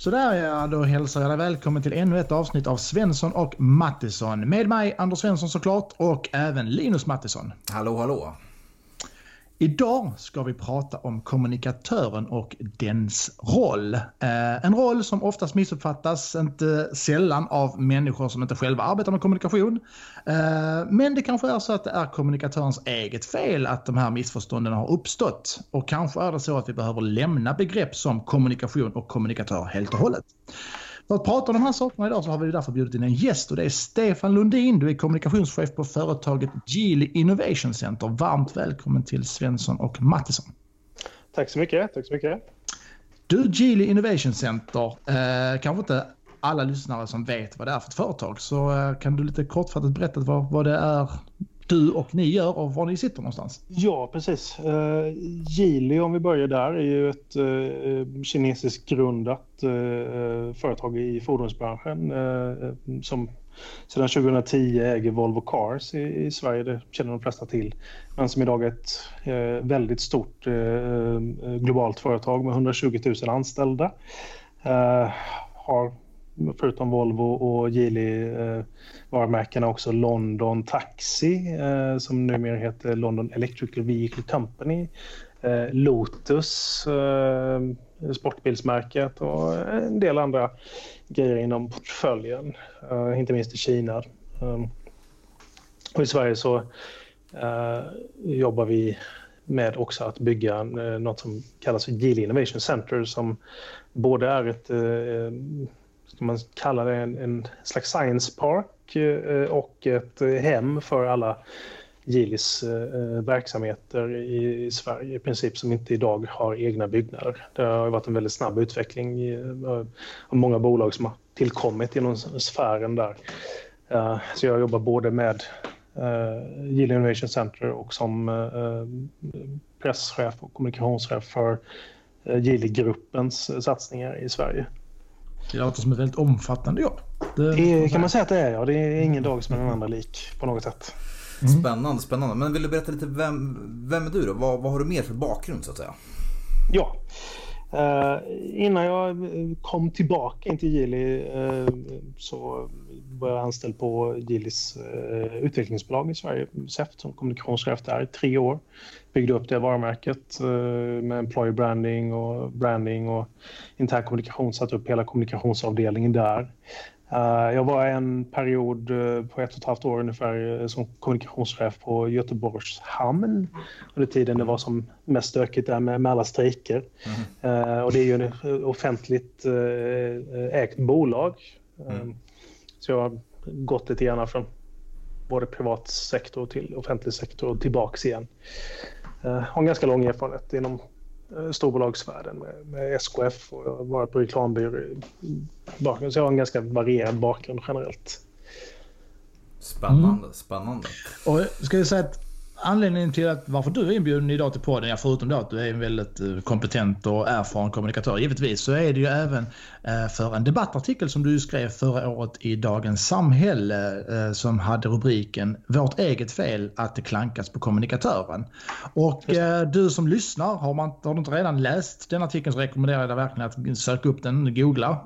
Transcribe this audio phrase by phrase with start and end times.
[0.00, 4.48] Sådär ja, då hälsar jag dig välkommen till ännu ett avsnitt av Svensson och Mattisson.
[4.48, 7.52] Med mig Anders Svensson såklart och även Linus Mattisson.
[7.70, 8.34] Hallå hallå!
[9.62, 13.94] Idag ska vi prata om kommunikatören och dens roll.
[13.94, 19.20] Eh, en roll som oftast missuppfattas, inte sällan av människor som inte själva arbetar med
[19.20, 19.80] kommunikation.
[20.26, 24.10] Eh, men det kanske är så att det är kommunikatörens eget fel att de här
[24.10, 25.60] missförstånden har uppstått.
[25.70, 29.94] Och kanske är det så att vi behöver lämna begrepp som kommunikation och kommunikatör helt
[29.94, 30.24] och hållet.
[31.10, 33.14] För att prata om de här sakerna idag så har vi därför bjudit in en
[33.14, 34.78] gäst och det är Stefan Lundin.
[34.78, 38.08] Du är kommunikationschef på företaget Geely Innovation Center.
[38.08, 40.46] Varmt välkommen till Svensson och Mattisson.
[41.34, 41.94] Tack så mycket.
[41.94, 42.42] Tack så mycket.
[43.26, 46.06] Du, Geely Innovation Center, eh, kanske inte
[46.40, 49.44] alla lyssnare som vet vad det är för ett företag så eh, kan du lite
[49.44, 51.10] kortfattat berätta vad, vad det är
[51.70, 53.64] du och ni gör och var ni sitter någonstans.
[53.68, 54.58] Ja, precis.
[54.64, 55.12] Uh,
[55.48, 62.12] Geely, om vi börjar där, är ju ett uh, kinesiskt grundat uh, företag i fordonsbranschen
[62.12, 63.30] uh, som
[63.86, 66.62] sedan 2010 äger Volvo Cars i, i, Sverige.
[66.62, 67.74] Det känner de flesta till.
[68.16, 70.44] Men som idag är ett väldigt stort
[71.60, 73.92] globalt företag med 120 000 anställda.
[75.54, 75.92] har
[76.58, 78.64] förutom Volvo och Geely eh,
[79.10, 84.88] varumärkena också London Taxi eh, som numera heter London Electrical Vehicle Company.
[85.40, 87.60] Eh, Lotus, eh,
[88.12, 90.50] sportbilsmärket och en del andra
[91.08, 92.54] grejer inom portföljen.
[92.90, 93.96] Eh, inte minst i Kina.
[94.40, 94.64] Eh,
[95.94, 96.56] och I Sverige så
[97.32, 97.80] eh,
[98.24, 98.98] jobbar vi
[99.44, 103.36] med också att bygga eh, något som kallas för Geely Innovation Center som
[103.92, 105.30] både är ett eh,
[106.20, 111.36] ska man kalla det, en, en slags science park eh, och ett hem för alla
[112.04, 117.46] Gilis eh, verksamheter i Sverige i princip som inte idag har egna byggnader.
[117.52, 119.70] Det har varit en väldigt snabb utveckling eh,
[120.28, 123.16] av många bolag som har tillkommit inom sfären där.
[124.34, 125.42] Så jag jobbar både med
[126.56, 128.26] Gili Innovation Center och som
[129.82, 131.58] presschef och kommunikationschef för
[132.24, 134.66] Gili-gruppens satsningar i Sverige.
[135.52, 137.00] Det låter som ett väldigt omfattande jobb.
[137.36, 138.64] Det, det kan man säga att det är, ja.
[138.64, 140.94] Det är ingen dag som är den andra lik på något sätt.
[141.42, 141.60] Mm.
[141.60, 142.34] Spännande, spännande.
[142.34, 143.58] Men vill du berätta lite, vem,
[143.90, 144.32] vem är du då?
[144.32, 145.94] Vad, vad har du mer för bakgrund så att säga?
[146.72, 146.96] Ja.
[147.74, 148.18] Uh,
[148.54, 149.28] innan jag
[149.62, 151.68] kom tillbaka in till Geely uh,
[152.18, 152.70] så
[153.18, 158.38] var jag anställd på Geelys uh, utvecklingsbolag i Sverige, SEFT, som kommunikationschef där i tre
[158.38, 158.58] år.
[159.12, 160.40] Byggde upp det varumärket
[161.02, 163.28] med employer branding och branding och
[163.76, 166.52] intern kommunikation, satte upp hela kommunikationsavdelningen där.
[167.12, 171.78] Uh, jag var en period uh, på ett och ett halvt år ungefär som kommunikationschef
[171.78, 173.48] på Göteborgs hamn
[173.94, 176.84] under tiden det var som mest stökigt där med, med alla strejker.
[177.42, 177.84] Mm.
[177.84, 179.44] och det är ju ett offentligt
[180.52, 181.34] ägt bolag.
[181.88, 182.14] Mm.
[182.78, 184.46] Så jag har gått lite grann från
[185.28, 188.26] både privat sektor till offentlig sektor och tillbaks igen.
[189.22, 190.78] Har en ganska lång erfarenhet inom
[191.36, 194.80] Eh, storbolagsvärlden med, med SKF och jag har varit på reklambyrå.
[195.78, 198.20] Så jag har en ganska varierad bakgrund generellt.
[199.58, 200.32] Spännande, mm.
[200.32, 200.88] spännande.
[201.26, 202.29] Och ska jag säga att
[202.62, 205.60] anledningen till att varför du är inbjuden idag till podden, ja, förutom då att du
[205.60, 209.46] är en väldigt eh, kompetent och erfaren kommunikatör givetvis, så är det ju även
[209.82, 214.88] eh, för en debattartikel som du skrev förra året i Dagens Samhälle eh, som hade
[214.88, 218.44] rubriken Vårt eget fel att det klankas på kommunikatören.
[218.94, 219.24] Och
[219.72, 223.08] du som lyssnar, har, man, har du inte redan läst den artikeln så rekommenderar jag
[223.08, 224.96] dig verkligen att söka upp den, googla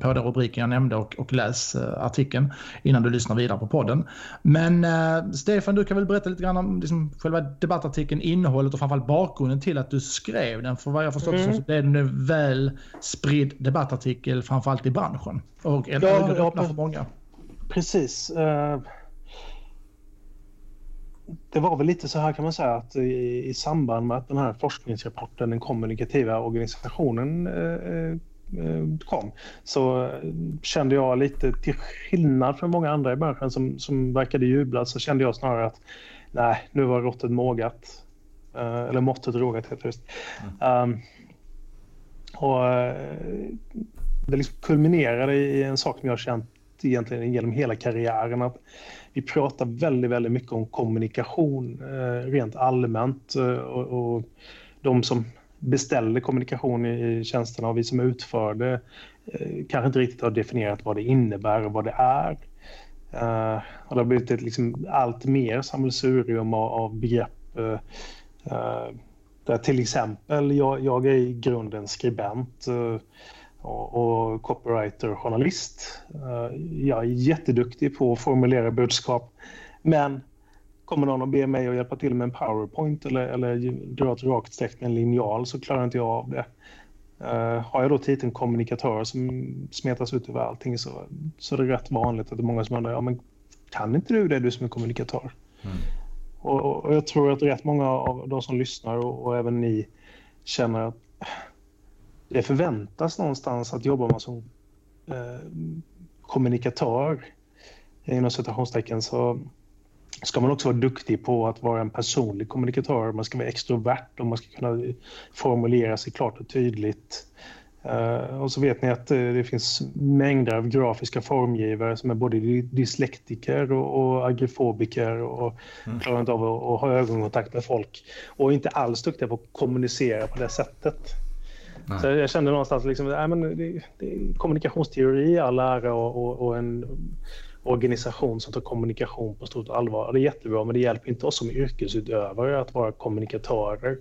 [0.00, 2.52] på den rubriken jag nämnde och, och läs artikeln
[2.82, 4.04] innan du lyssnar vidare på podden.
[4.42, 4.86] Men
[5.34, 9.60] Stefan, du kan väl berätta lite grann om liksom, själva debattartikeln, innehållet och framförallt bakgrunden
[9.60, 10.76] till att du skrev den.
[10.76, 11.54] För vad jag förstått mm.
[11.54, 15.42] så blev den en väl spridd debattartikel framförallt i branschen.
[15.62, 17.06] Och en ja, ja, för många.
[17.68, 18.30] Precis.
[18.30, 18.80] Uh,
[21.52, 24.28] det var väl lite så här kan man säga att i, i samband med att
[24.28, 28.18] den här forskningsrapporten, den kommunikativa organisationen uh,
[29.06, 29.32] kom
[29.64, 30.10] så
[30.62, 34.98] kände jag lite till skillnad från många andra i branschen som, som verkade jubla så
[34.98, 35.80] kände jag snarare att
[36.34, 38.00] nej, nu var råttet mågat.
[38.56, 39.98] Uh, eller måttet rågat heter det.
[40.60, 40.82] Mm.
[40.82, 41.00] Um,
[42.36, 43.54] och uh,
[44.28, 46.50] det liksom kulminerade i en sak som jag har känt
[46.82, 48.42] egentligen genom hela karriären.
[48.42, 48.56] Att
[49.12, 53.34] vi pratar väldigt, väldigt mycket om kommunikation uh, rent allmänt.
[53.64, 54.22] och, och
[54.80, 55.24] de som
[55.58, 58.80] beställer kommunikation i, tjänsterna och vi som utför det
[59.68, 62.36] kanske inte riktigt har definierat vad det innebär och vad det är.
[63.22, 67.58] Uh, och det har blivit ett liksom, allt mer sammelsurium av, av begrepp.
[67.58, 67.78] Uh,
[69.44, 72.66] där till exempel, jag, jag är i grunden skribent
[73.60, 76.02] och, och copywriter, journalist.
[76.14, 76.56] Uh,
[76.86, 79.34] jag är jätteduktig på att formulera budskap.
[79.82, 80.20] Men
[80.84, 83.56] kommer någon och ber mig att hjälpa till med en powerpoint eller, eller
[83.94, 86.44] dra ett rakt streck med en linjal så klarar inte jag av det.
[87.24, 90.90] Uh, har jag då titeln kommunikatör som smetas ut över allting så,
[91.38, 93.20] så är det rätt vanligt att det är många som undrar, ja men
[93.70, 95.32] kan inte du det du som är kommunikatör?
[95.62, 95.76] Mm.
[96.40, 99.86] Och, och, jag tror att rätt många av de som lyssnar och, och även ni
[100.44, 100.96] känner att
[102.28, 104.44] det förväntas någonstans att jobbar man som
[105.06, 105.48] eh,
[106.22, 107.24] kommunikatör
[108.04, 109.40] inom citationstecken så
[110.24, 113.12] ska man också vara duktig på att vara en personlig kommunikatör.
[113.12, 114.92] Man ska vara extrovert och man ska kunna
[115.32, 117.26] formulera sig klart och tydligt.
[117.86, 122.14] Uh, och så vet ni att uh, det finns mängder av grafiska formgivare som är
[122.14, 125.54] både dyslektiker och, och agrofobiker och
[125.86, 126.00] mm.
[126.00, 128.04] klarar inte av att, att ha ögonkontakt med folk.
[128.26, 130.98] Och inte alls duktiga på att kommunicera på det sättet.
[131.86, 132.00] Nej.
[132.00, 136.58] Så jag kände någonstans liksom, äh, men det, det, kommunikationsteori all ära och, och, och,
[136.58, 136.84] en
[137.64, 140.12] organisation som tar kommunikation på stort allvar.
[140.12, 143.98] Det är jättebra, men det hjälper inte oss som yrkesutövare att vara kommunikatörer.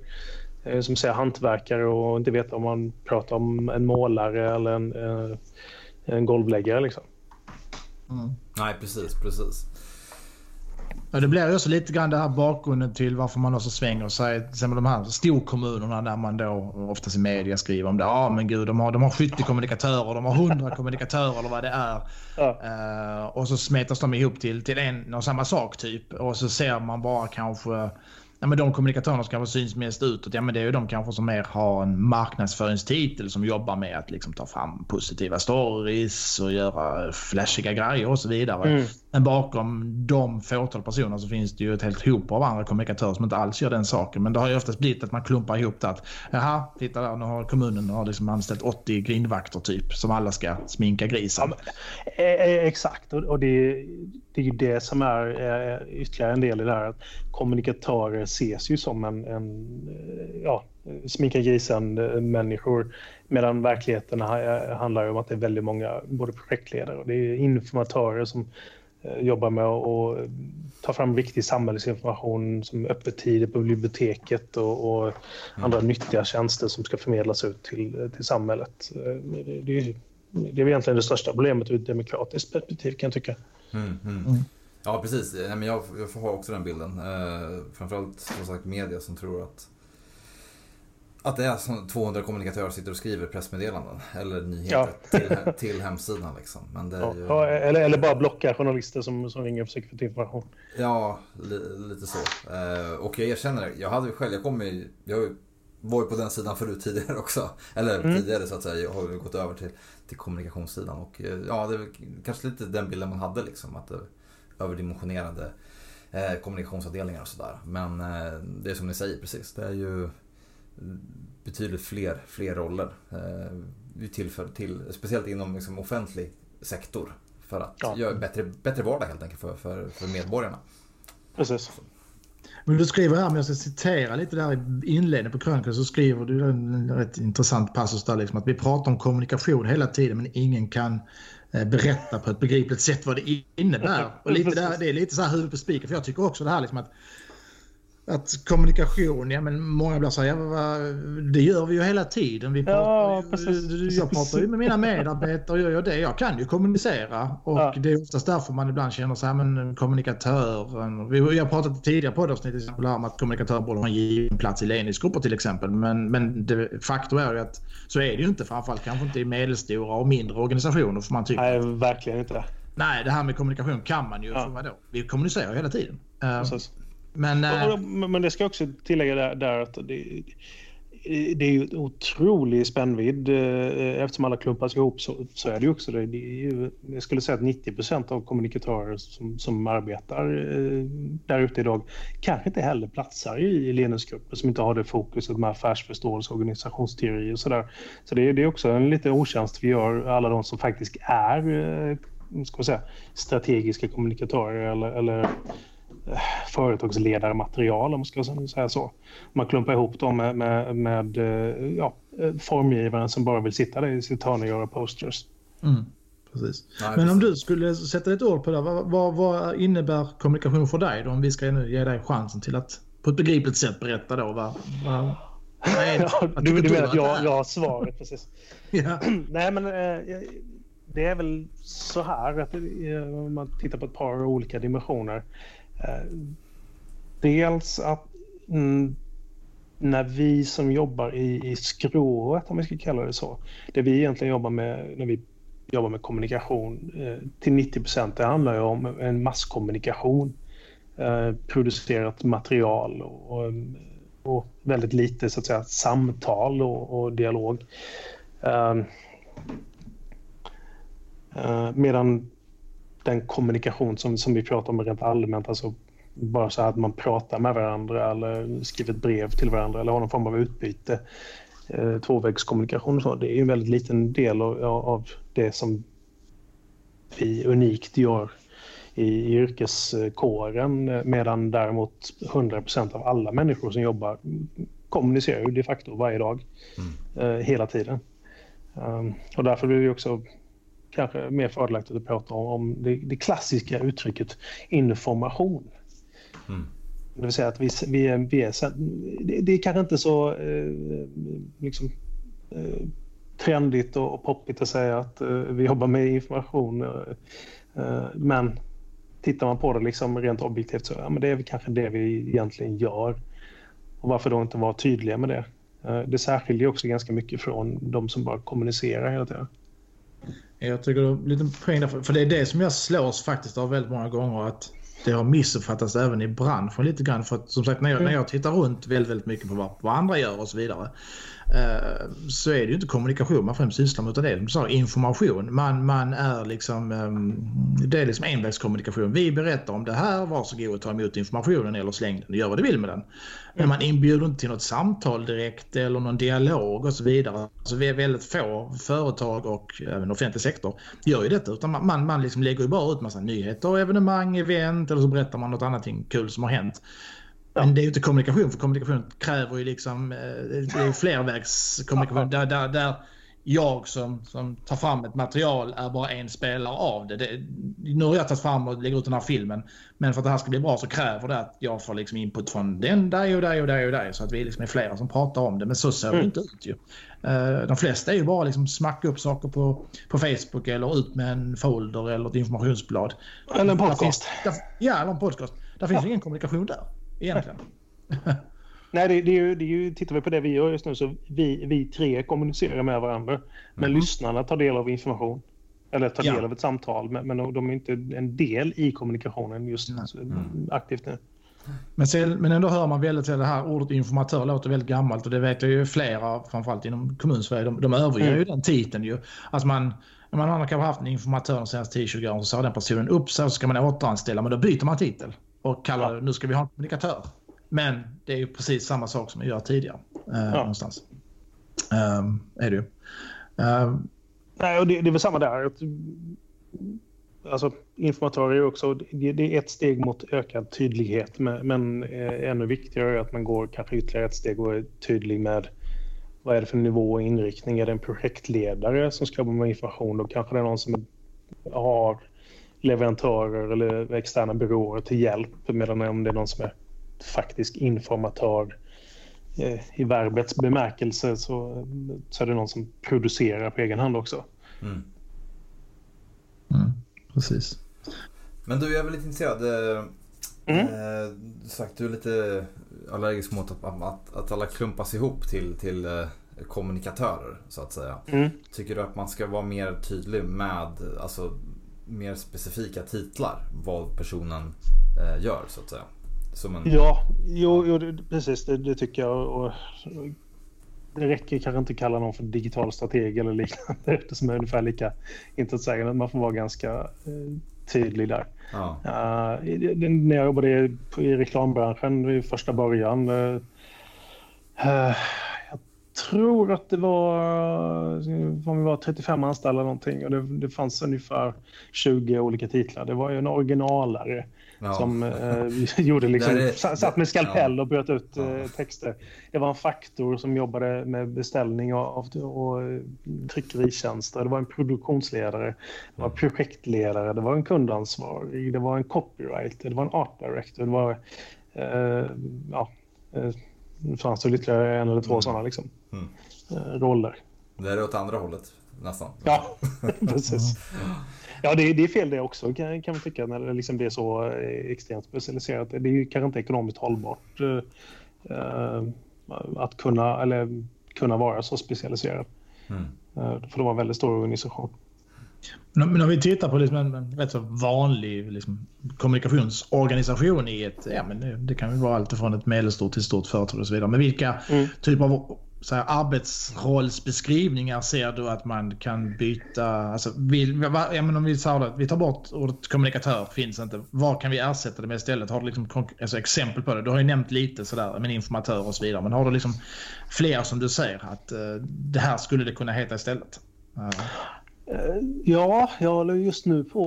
[0.63, 4.93] Eh, som säger hantverkare och inte veta om man pratar om en målare eller en,
[4.95, 5.37] eh,
[6.05, 6.81] en golvläggare.
[6.81, 7.03] Liksom.
[8.09, 8.29] Mm.
[8.57, 9.65] Nej, precis, precis.
[11.13, 14.09] Ja, det blir ju också lite grann det här bakgrunden till varför man också svänger
[14.09, 14.39] sig.
[14.39, 18.03] Till exempel de här storkommunerna där man då oftast i media skriver om det.
[18.03, 21.63] Ja men gud, de har, de har 70 kommunikatörer, de har 100 kommunikatörer eller vad
[21.63, 22.01] det är.
[22.37, 22.57] Ja.
[22.63, 26.13] Uh, och så smetas de ihop till, till en och samma sak typ.
[26.13, 27.89] Och så ser man bara kanske
[28.39, 30.87] ja, men de kommunikatörerna som kanske syns mest utåt, ja men det är ju de
[30.87, 36.39] kanske som mer har en marknadsföringstitel som jobbar med att liksom ta fram positiva stories
[36.39, 38.69] och göra flashiga grejer och så vidare.
[38.69, 38.85] Mm.
[39.13, 43.13] Men bakom de fåtal personer så finns det ju ett helt hop av andra kommunikatörer
[43.13, 44.23] som inte alls gör den saken.
[44.23, 47.15] Men det har ju oftast blivit att man klumpar ihop det att jaha, titta där,
[47.15, 51.49] nu har kommunen har liksom anställt 80 grindvakter typ som alla ska sminka grisen.
[51.49, 53.85] Ja, men, eh, eh, exakt, och det,
[54.33, 56.89] det är ju det som är eh, ytterligare en del i det här.
[56.89, 56.99] Att
[57.31, 60.63] kommunikatörer ses ju som en, en eh, ja,
[61.07, 62.95] sminka grisen-människor.
[63.27, 68.25] Medan verkligheten handlar om att det är väldigt många både projektledare och det är informatörer
[68.25, 68.47] som
[69.19, 70.29] jobbar med att
[70.81, 75.15] ta fram viktig samhällsinformation som öppettider på biblioteket och, och mm.
[75.55, 78.91] andra nyttiga tjänster som ska förmedlas ut till, till samhället.
[78.95, 79.15] Eh,
[79.63, 79.95] det är,
[80.31, 83.35] det är egentligen det största problemet ur ett demokratiskt perspektiv kan jag tycka.
[83.71, 84.25] Mm, mm.
[84.25, 84.39] Mm.
[84.83, 86.99] Ja precis, jag, jag har också den bilden.
[86.99, 89.67] Eh, framförallt som sagt media som tror att
[91.23, 95.19] att det är som 200 kommunikatörer sitter och skriver pressmeddelanden eller nyheter ja.
[95.19, 96.35] till, till hemsidan.
[96.37, 96.61] Liksom.
[96.73, 97.15] Men det ja.
[97.15, 97.25] Ju...
[97.25, 100.47] Ja, eller, eller bara blocka journalister som, som ringer och försöker få information.
[100.77, 102.17] Ja, li, lite så.
[102.53, 103.73] Eh, och jag erkänner det.
[103.77, 105.35] Jag hade själv, jag kom ju, jag
[105.81, 107.49] var ju på den sidan förut tidigare också.
[107.73, 108.15] Eller mm.
[108.15, 108.83] tidigare så att säga.
[108.83, 109.69] Jag har gått över till,
[110.07, 110.97] till kommunikationssidan.
[110.97, 111.87] Och eh, ja, det är
[112.25, 113.75] kanske lite den bilden man hade liksom.
[113.75, 113.99] Att det
[114.59, 115.51] överdimensionerade
[116.11, 117.59] eh, kommunikationsavdelningar och sådär.
[117.65, 118.33] Men eh,
[118.63, 119.53] det är som ni säger precis.
[119.53, 120.09] Det är ju
[121.43, 122.93] betydligt fler, fler roller.
[123.11, 126.31] Eh, till, för, till, speciellt inom liksom, offentlig
[126.61, 127.17] sektor.
[127.47, 127.97] För att ja.
[127.97, 130.59] göra bättre, bättre vardag helt enkelt för, för, för medborgarna.
[131.35, 131.71] Precis.
[132.65, 135.83] Men du skriver här, om jag ska citera lite där i inledningen på krönikan, så
[135.83, 140.17] skriver du en rätt intressant passus där liksom att vi pratar om kommunikation hela tiden
[140.17, 140.99] men ingen kan
[141.51, 144.11] eh, berätta på ett begripligt sätt vad det innebär.
[144.23, 146.43] Och lite där, det är lite så här huvudet på spiken för jag tycker också
[146.43, 146.91] det här liksom att
[148.07, 150.77] att kommunikation, ja men många blir så här, ja,
[151.33, 152.53] det gör vi ju hela tiden.
[152.53, 155.99] Vi pratar, ja, precis, jag pratar ju med mina medarbetare, gör jag det.
[155.99, 157.73] Jag kan ju kommunicera och ja.
[157.77, 161.09] det är oftast därför man ibland känner så här, men kommunikatör.
[161.09, 164.37] Vi har pratat tidigare på avsnitt till exempel om att kommunikatör borde ha en given
[164.37, 165.71] plats i ledningsgrupper till exempel.
[165.71, 169.19] Men, men det, faktum är ju att så är det ju inte, framförallt kanske inte
[169.19, 171.01] i medelstora och mindre organisationer.
[171.01, 172.43] För man tycker, Nej, verkligen inte.
[172.75, 174.29] Nej, det här med kommunikation kan man ju.
[174.29, 174.43] Ja.
[174.43, 174.71] För vadå?
[174.91, 175.99] Vi kommunicerar hela tiden.
[176.19, 176.71] Precis.
[177.13, 177.77] Men, äh...
[178.07, 180.23] men det ska också tillägga där, där att det,
[181.35, 183.29] det är ju en otrolig spännvidd.
[183.29, 186.05] Eh, eftersom alla klumpas ihop så, så är det ju också det.
[186.05, 190.83] det ju, jag skulle säga att 90 procent av kommunikatörer som, som arbetar eh,
[191.25, 191.81] där ute idag
[192.19, 197.39] kanske inte heller platsar i ledningsgrupper som inte har det fokuset med affärsförståelse, organisationsteori och
[197.39, 197.65] sådär.
[198.05, 201.97] Så det, det är också en liten otjänst vi gör alla de som faktiskt är
[202.45, 202.81] ska säga,
[203.13, 205.27] strategiska kommunikatörer eller, eller
[206.47, 208.91] företagsledarmaterial om man ska säga så.
[209.33, 211.95] Man klumpar ihop dem med, med, med eh, ja,
[212.39, 215.25] formgivaren som bara vill sitta där i sitt hörn och göra posters.
[215.63, 215.85] Mm,
[216.33, 216.67] precis.
[216.81, 220.67] Nej, Men om du skulle sätta ett ord på det, vad, vad, vad, innebär kommunikation
[220.67, 221.11] för dig då?
[221.11, 224.33] Om vi ska nu ge dig chansen till att på ett begripligt sätt berätta då
[224.33, 224.53] vad,
[224.85, 225.15] vad,
[225.65, 228.27] Nej, ja, du, du menar att jag, jag har svaret precis.
[228.71, 228.99] ja.
[229.29, 230.19] Nej, men eh,
[230.85, 235.23] det är väl så här att eh, om man tittar på ett par olika dimensioner.
[235.83, 236.03] Eh,
[237.21, 238.05] dels att
[238.49, 238.95] mm,
[239.77, 243.37] när vi som jobbar i, i skrået, om vi ska kalla det så,
[243.73, 245.19] det vi egentligen jobbar med när vi
[245.71, 250.33] jobbar med kommunikation eh, till 90 procent, det handlar ju om en masskommunikation.
[250.97, 253.53] Eh, producerat material och,
[254.23, 257.65] och, väldigt lite så att säga samtal och, och dialog.
[258.41, 258.75] Eh,
[261.35, 262.29] eh medan
[263.03, 265.73] den kommunikation som, som vi pratar om rent allmänt, alltså
[266.13, 269.99] bara så att man pratar med varandra eller skriver ett brev till varandra eller har
[269.99, 270.99] någon form av utbyte.
[271.67, 273.15] Eh, tvåvägskommunikation och så.
[273.15, 275.83] Det är en väldigt liten del av, av det som
[277.19, 278.31] vi unikt gör
[278.95, 284.17] i, i yrkeskåren medan däremot 100% av alla människor som jobbar
[284.93, 286.45] kommunicerar ju de facto varje dag,
[286.77, 287.29] mm.
[287.35, 287.99] eh, hela tiden.
[288.73, 290.21] Um, och därför blir det också
[290.95, 294.37] kanske mer fördelaktigt att prata om, om det, det klassiska uttrycket
[294.69, 295.67] information.
[296.49, 296.67] Mm.
[297.15, 298.53] Det vill säga att vi, vi, är, vi är,
[299.23, 300.71] det, det är kanske inte så eh,
[301.57, 301.89] liksom,
[302.49, 302.87] eh,
[303.37, 306.81] trendigt och, och poppigt att säga att eh, vi jobbar med information.
[306.81, 308.59] Eh, eh, men
[309.21, 312.29] tittar man på det liksom rent objektivt så ja, men det är kanske det vi
[312.29, 313.15] egentligen gör.
[313.99, 315.45] Och varför då inte vara tydliga med det?
[315.83, 319.47] Eh, det särskiljer också ganska mycket från de som bara kommunicerar hela tiden.
[320.67, 323.57] Jag tycker det är lite poäng där, för det är det som jag slås faktiskt
[323.57, 324.69] av väldigt många gånger att
[325.05, 327.23] det har missuppfattats även i branschen lite grann.
[327.23, 329.69] För att som sagt när jag, när jag tittar runt väldigt, väldigt mycket på vad,
[329.81, 330.89] vad andra gör och så vidare.
[331.49, 334.69] Eh, så är det ju inte kommunikation man främst sysslar med utan det är som
[334.69, 335.55] information.
[335.55, 337.35] Man, man är liksom, ehm,
[337.87, 339.13] det är liksom envägskommunikation.
[339.13, 342.57] Vi berättar om det här, varsågod och ta emot informationen eller släng den, gör vad
[342.57, 343.01] du vill med den.
[343.55, 347.49] Men man inbjuder inte till något samtal direkt eller någon dialog och så vidare.
[347.57, 351.51] Alltså vi är väldigt få företag och även offentlig sektor gör ju detta.
[351.51, 355.07] Utan man, man, man liksom lägger ju bara ut massa nyheter, evenemang, event eller så
[355.07, 356.81] berättar man något annat kul som har hänt.
[357.53, 362.29] Men det är ju inte kommunikation, för kommunikation kräver ju liksom eh, det är flervägskommunikation
[362.29, 362.95] där, där, där
[363.43, 367.17] jag som, som tar fram ett material är bara en spelare av det.
[367.17, 367.43] det.
[367.77, 369.63] Nu har jag tagit fram och lägger ut den här filmen.
[369.97, 372.17] Men för att det här ska bli bra så kräver det att jag får liksom
[372.17, 374.13] input från den, dig och dig och dig och dig.
[374.13, 375.65] Så att vi liksom är flera som pratar om det.
[375.65, 376.25] Men så ser det mm.
[376.25, 376.75] inte ut ju.
[377.23, 381.15] Eh, de flesta är ju bara liksom smacka upp saker på, på Facebook eller ut
[381.15, 383.13] med en folder eller ett informationsblad.
[383.55, 383.99] Eller en podcast.
[383.99, 385.53] Finns, där, ja, eller en podcast.
[385.79, 386.07] Där finns ja.
[386.07, 386.83] ingen kommunikation där
[387.23, 387.57] egentligen.
[388.91, 390.85] Nej, det, det, är ju, det är ju, tittar vi på det vi gör just
[390.85, 393.41] nu så vi, vi tre kommunicerar med varandra.
[393.75, 393.99] Men mm.
[393.99, 395.41] lyssnarna tar del av information.
[395.91, 396.43] Eller tar del ja.
[396.43, 397.09] av ett samtal.
[397.09, 400.69] Men, men de är inte en del i kommunikationen just mm.
[400.71, 401.17] aktivt nu.
[401.95, 405.25] Men, sen, men ändå hör man väldigt att det här ordet informatör låter väldigt gammalt
[405.25, 408.39] och det vet jag ju flera, framförallt inom kommunsverige, de, de överger mm.
[408.39, 409.17] ju den titeln ju.
[409.51, 409.93] Alltså man,
[410.31, 413.29] man har kanske haft en informatör de senaste 10-20 åren så sa den personen upp
[413.29, 416.33] sig och så ska man återanställa men då byter man titel och kallar det, nu
[416.33, 417.23] ska vi ha en kommunikatör.
[417.69, 419.99] Men det är ju precis samma sak som vi gör tidigare.
[420.13, 420.51] Eh, ja.
[420.51, 421.03] Någonstans.
[422.19, 422.83] Um, är det ju.
[423.55, 424.09] Um,
[424.55, 425.71] Nej, och det, det är väl samma där.
[427.51, 431.39] Alltså, informatörer är också det, det, är ett steg mot ökad tydlighet.
[431.39, 434.85] Men, men eh, ännu viktigare är att man går kanske ytterligare ett steg och är
[435.07, 435.67] tydlig med
[436.43, 437.79] vad är det för nivå och inriktning?
[437.79, 440.17] Är det en projektledare som ska jobba med information?
[440.17, 441.05] Då kanske det är någon som
[441.71, 442.19] har
[442.83, 445.49] leverantörer eller externa byråer till hjälp.
[445.67, 446.73] Medan om det är någon som är
[447.35, 448.77] faktisk informatör
[449.57, 451.87] eh, i verbets bemärkelse så,
[452.29, 454.43] så är det någon som producerar på egen hand också.
[454.81, 455.03] Mm.
[456.71, 456.91] Mm,
[457.33, 457.79] precis.
[458.65, 459.63] Men du, jag är väl lite intresserad.
[459.97, 460.03] Eh,
[460.65, 460.87] mm.
[460.87, 461.35] Eh,
[461.67, 462.65] sagt, du är lite
[463.11, 466.27] allergisk mot att, att, att alla klumpas ihop till, till eh,
[466.67, 468.17] kommunikatörer så att säga.
[468.27, 468.49] Mm.
[468.71, 470.87] Tycker du att man ska vara mer tydlig med
[471.19, 471.59] alltså,
[472.17, 474.73] mer specifika titlar vad personen
[475.19, 476.01] eh, gör så att säga?
[476.65, 476.91] En...
[476.91, 479.47] Ja, jo, jo precis det, det, tycker jag.
[479.47, 479.71] Och,
[481.15, 484.57] det räcker kanske inte att kalla någon för digital strateg eller liknande eftersom det är
[484.57, 485.13] ungefär lika
[485.55, 486.13] intetsägande.
[486.13, 487.57] Man får vara ganska eh,
[487.93, 488.45] tydlig där.
[488.73, 488.97] Ja.
[489.05, 493.55] Uh, när jag jobbade i, i reklambranschen i första början uh,
[494.85, 495.15] uh,
[496.13, 497.35] tror att det var,
[498.69, 501.53] om vi var 35 anställda någonting och det, det fanns ungefär
[501.91, 503.05] 20 olika titlar.
[503.05, 504.45] Det var ju en originalare
[504.79, 504.93] ja.
[504.93, 505.67] som eh,
[506.05, 508.57] gjorde liksom, är, satt med skalpell och bröt ut ja.
[508.57, 509.15] eh, texter.
[509.51, 512.81] Det var en faktor som jobbade med beställning och, och, och
[513.49, 514.43] tryckeritjänster.
[514.43, 515.75] Det var en produktionsledare,
[516.15, 520.13] det var en projektledare, det var en kundansvarig, det var en copywriter, det var en
[520.13, 521.19] art director, det var
[521.73, 522.25] eh,
[522.71, 522.89] ja,
[523.33, 523.72] eh, det
[524.17, 525.41] fanns det ytterligare en eller två mm.
[525.41, 526.99] sådana liksom, mm.
[526.99, 527.35] roller.
[527.77, 529.29] Det är åt andra hållet nästan.
[529.43, 529.77] Ja,
[530.19, 530.77] precis.
[531.61, 534.05] Ja, det, det, är fel det också kan, kan man tycka när det, liksom det
[534.05, 535.89] är så extremt specialiserat.
[535.89, 539.03] Det är ju kanske inte ekonomiskt hållbart uh,
[539.75, 540.83] att kunna, eller,
[541.13, 542.45] kunna vara så specialiserad.
[542.89, 543.01] Mm.
[543.37, 544.89] Uh, för det var en väldigt stor organisation.
[545.93, 551.07] Men om vi tittar på liksom en, en rätt så vanlig liksom, kommunikationsorganisation i ett,
[551.11, 553.87] ja men det, det kan ju vara allt från ett medelstort till stort företag och
[553.87, 554.09] så vidare.
[554.09, 554.87] Men vilka mm.
[555.01, 559.87] typer av så här, arbetsrollsbeskrivningar ser du att man kan byta?
[559.87, 560.81] Alltså, vill,
[561.13, 564.03] ja, men om vi, så vi tar bort ordet kommunikatör, finns inte.
[564.11, 565.49] Vad kan vi ersätta det med istället?
[565.49, 565.87] Har du liksom,
[566.21, 567.01] alltså, exempel på det?
[567.01, 569.21] Du har ju nämnt lite sådär, men informatör och så vidare.
[569.21, 569.73] Men har du liksom
[570.29, 573.59] fler som du ser att uh, det här skulle det kunna heta istället?
[573.97, 574.09] Uh.
[574.85, 577.03] Eh, ja, jag håller just nu på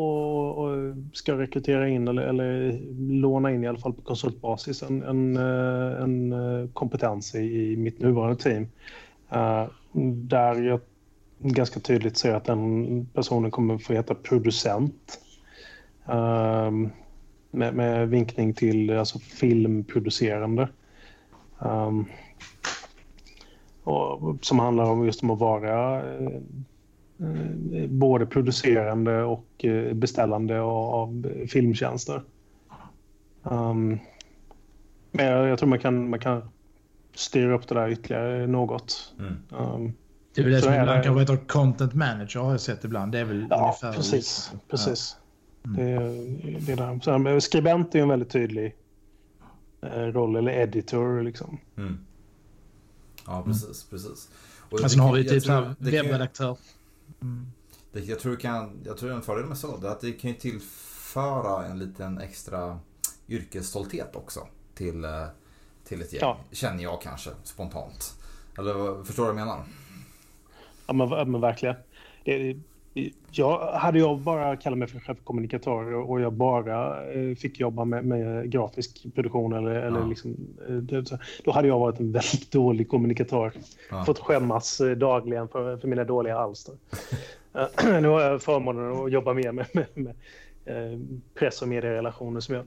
[0.49, 2.81] och ska rekrytera in eller, eller
[3.21, 7.77] låna in i alla fall på konsultbasis en, en, eh, en eh, kompetens i, i
[7.77, 8.69] mitt nuvarande team.
[10.29, 10.81] Där jag
[11.39, 15.21] ganska tydligt ser att den personen kommer få heta producent.
[16.07, 16.91] Ehm,
[17.51, 20.69] med, med vinkning till alltså filmproducerande.
[21.61, 22.05] Ehm,
[23.85, 26.03] och, som handlar om just om att vara
[27.89, 32.23] både producerande och eh, beställande av filmtjänster.
[33.43, 33.99] Um,
[35.13, 36.49] men jag tror man kan, man kan
[37.15, 39.15] styra upp det där ytterligare något.
[39.19, 39.37] Mm.
[39.51, 39.93] Um,
[40.35, 43.13] det är väl det som ibland kanske heter content manager har jag sett ibland.
[43.13, 44.53] Det är väl ja, ungefär precis.
[44.71, 45.17] precis.
[45.63, 45.71] Ja.
[45.71, 46.39] Mm.
[46.43, 46.77] Det, det är
[47.25, 47.41] där.
[47.41, 48.77] skribent är en väldigt tydlig
[49.83, 51.61] eh, roll, eller editor liksom.
[51.77, 51.99] Mm.
[53.27, 53.87] Ja, precis.
[53.91, 54.29] precis.
[54.71, 56.57] Och alltså, har vi typ så webbredaktör.
[57.23, 57.47] Mm.
[57.93, 60.37] Det, jag, tror kan, jag tror en fördel med så är att det kan ju
[60.37, 62.79] tillföra en liten extra
[63.29, 65.27] yrkesstolthet också till, eh,
[65.85, 66.21] till ett gäng.
[66.23, 66.41] Ja.
[66.53, 68.15] Känner jag kanske spontant.
[68.59, 69.65] Eller förstår du vad jag menar?
[70.87, 71.77] Ja men, men verkligen.
[72.25, 72.61] Det,
[73.31, 78.05] jag, hade jag bara kallat mig för chefkommunikatör och jag bara eh, fick jobba med,
[78.05, 79.81] med grafisk produktion eller, ja.
[79.81, 80.37] eller liksom,
[80.69, 83.53] eh, då hade jag varit en väldigt dålig kommunikatör.
[83.91, 84.05] Ja.
[84.05, 86.75] Fått skämmas eh, dagligen för, för mina dåliga alster.
[88.01, 90.15] nu har jag förmånen att jobba mer med, med, med
[91.35, 92.65] press och medierelationer som jag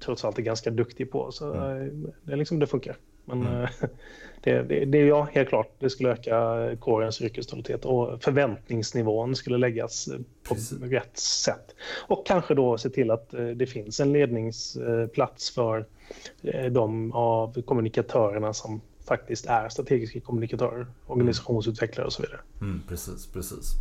[0.00, 1.32] trots allt är ganska duktig på.
[1.32, 2.06] Så mm.
[2.22, 2.96] det, liksom, det funkar.
[3.30, 3.66] Men mm.
[4.40, 5.72] det, det, det är ja, helt klart.
[5.78, 10.08] Det skulle öka kårens yrkesstolthet och förväntningsnivån skulle läggas
[10.48, 10.82] på Precis.
[10.82, 11.74] rätt sätt.
[12.06, 15.86] Och kanske då se till att eh, det finns en ledningsplats för
[16.42, 22.40] eh, de av kommunikatörerna som faktiskt är strategiska kommunikatörer, organisationsutvecklare och så vidare.
[22.60, 23.74] Mm, precis, precis.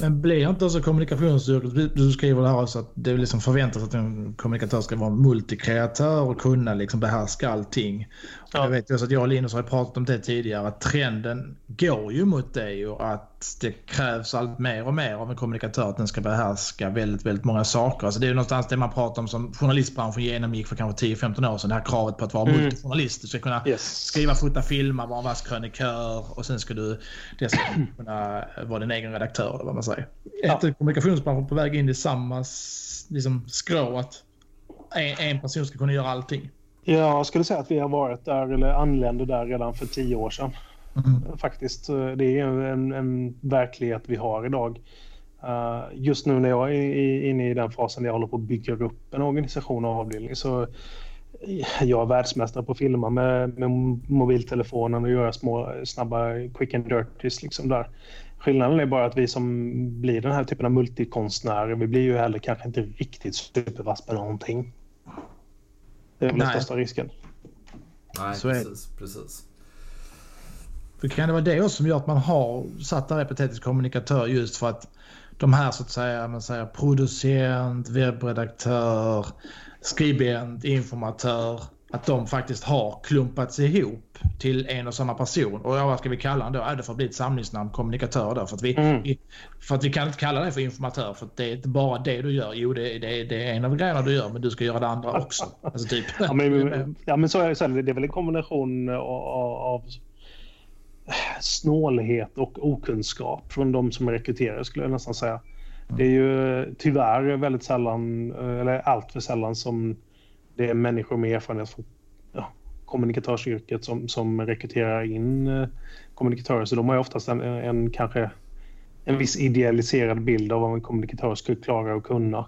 [0.00, 3.94] Men blir inte också kommunikationsyrket, du skriver det här också att det liksom förväntas att
[3.94, 8.06] en kommunikatör ska vara multikreatör och kunna liksom behärska allting.
[8.52, 8.62] Ja.
[8.62, 12.12] Jag vet ju att jag och Linus har pratat om det tidigare, att trenden går
[12.12, 15.96] ju mot det och att det krävs allt mer och mer av en kommunikatör att
[15.96, 18.06] den ska behärska väldigt, väldigt många saker.
[18.06, 21.52] Alltså det är ju någonstans det man pratar om som journalistbranschen genomgick för kanske 10-15
[21.52, 21.68] år sedan.
[21.68, 22.62] Det här kravet på att vara mm.
[22.62, 23.22] multijournalist.
[23.22, 24.06] Du ska kunna yes.
[24.06, 27.00] skriva, fota, filma, vara en vass krönikör och sen ska du
[27.38, 30.08] dessutom kunna vara din egen redaktör eller vad man säger.
[30.42, 30.60] Ja.
[30.62, 32.44] Är kommunikationsbranschen på väg in i samma
[33.08, 34.22] liksom, skrå att
[34.94, 36.50] en, en person ska kunna göra allting?
[36.90, 40.30] Jag skulle säga att vi har varit där, eller anlände där redan för tio år
[40.30, 40.50] sedan.
[40.96, 41.38] Mm.
[41.38, 41.86] Faktiskt.
[42.16, 44.80] Det är en, en, verklighet vi har idag.
[45.44, 48.42] Uh, just nu när jag är inne i den fasen där jag håller på att
[48.42, 50.66] bygga upp en organisation och avdelning så
[51.80, 53.70] jag är världsmästare på att filma med, med
[54.10, 57.88] mobiltelefonen och göra små snabba quick and dirties liksom där.
[58.38, 62.16] Skillnaden är bara att vi som blir den här typen av multikonstnärer, vi blir ju
[62.16, 64.72] heller kanske inte riktigt supervass på någonting.
[66.18, 67.10] Det är väl den största risken.
[68.18, 69.44] Nej, så precis, precis.
[71.00, 74.26] För kan det vara det också som gör att man har satt där epitetets kommunikatör
[74.26, 74.88] just för att
[75.36, 79.26] de här så att säga, man säger producent, webbredaktör,
[79.80, 85.60] skribent, informatör, att de faktiskt har klumpats ihop till en och samma person.
[85.60, 86.60] Och vad ska vi kalla den då?
[86.60, 88.46] Är det att bli ett samlingsnamn, kommunikatör då?
[88.46, 89.16] För att vi, mm.
[89.60, 91.98] för att vi kan inte kalla dig för informatör för att det är inte bara
[91.98, 92.52] det du gör.
[92.54, 94.86] Jo, det, det, det är en av grejerna du gör, men du ska göra det
[94.86, 95.44] andra också.
[95.62, 96.04] Alltså, typ.
[96.20, 97.54] ja, men, ja, men så är det.
[97.54, 97.90] Så det.
[97.90, 99.02] är väl en kombination av,
[99.54, 99.82] av
[101.40, 105.40] snålhet och okunskap från de som är rekryterare skulle jag nästan säga.
[105.96, 109.96] Det är ju tyvärr väldigt sällan, eller allt för sällan som
[110.58, 111.84] det är människor med erfarenhet från
[112.32, 112.52] ja,
[112.84, 115.68] kommunikatörsyrket som, som rekryterar in eh,
[116.14, 116.64] kommunikatörer.
[116.64, 118.30] Så de har ju oftast en, en, kanske
[119.04, 122.46] en viss idealiserad bild av vad en kommunikatör skulle klara och kunna.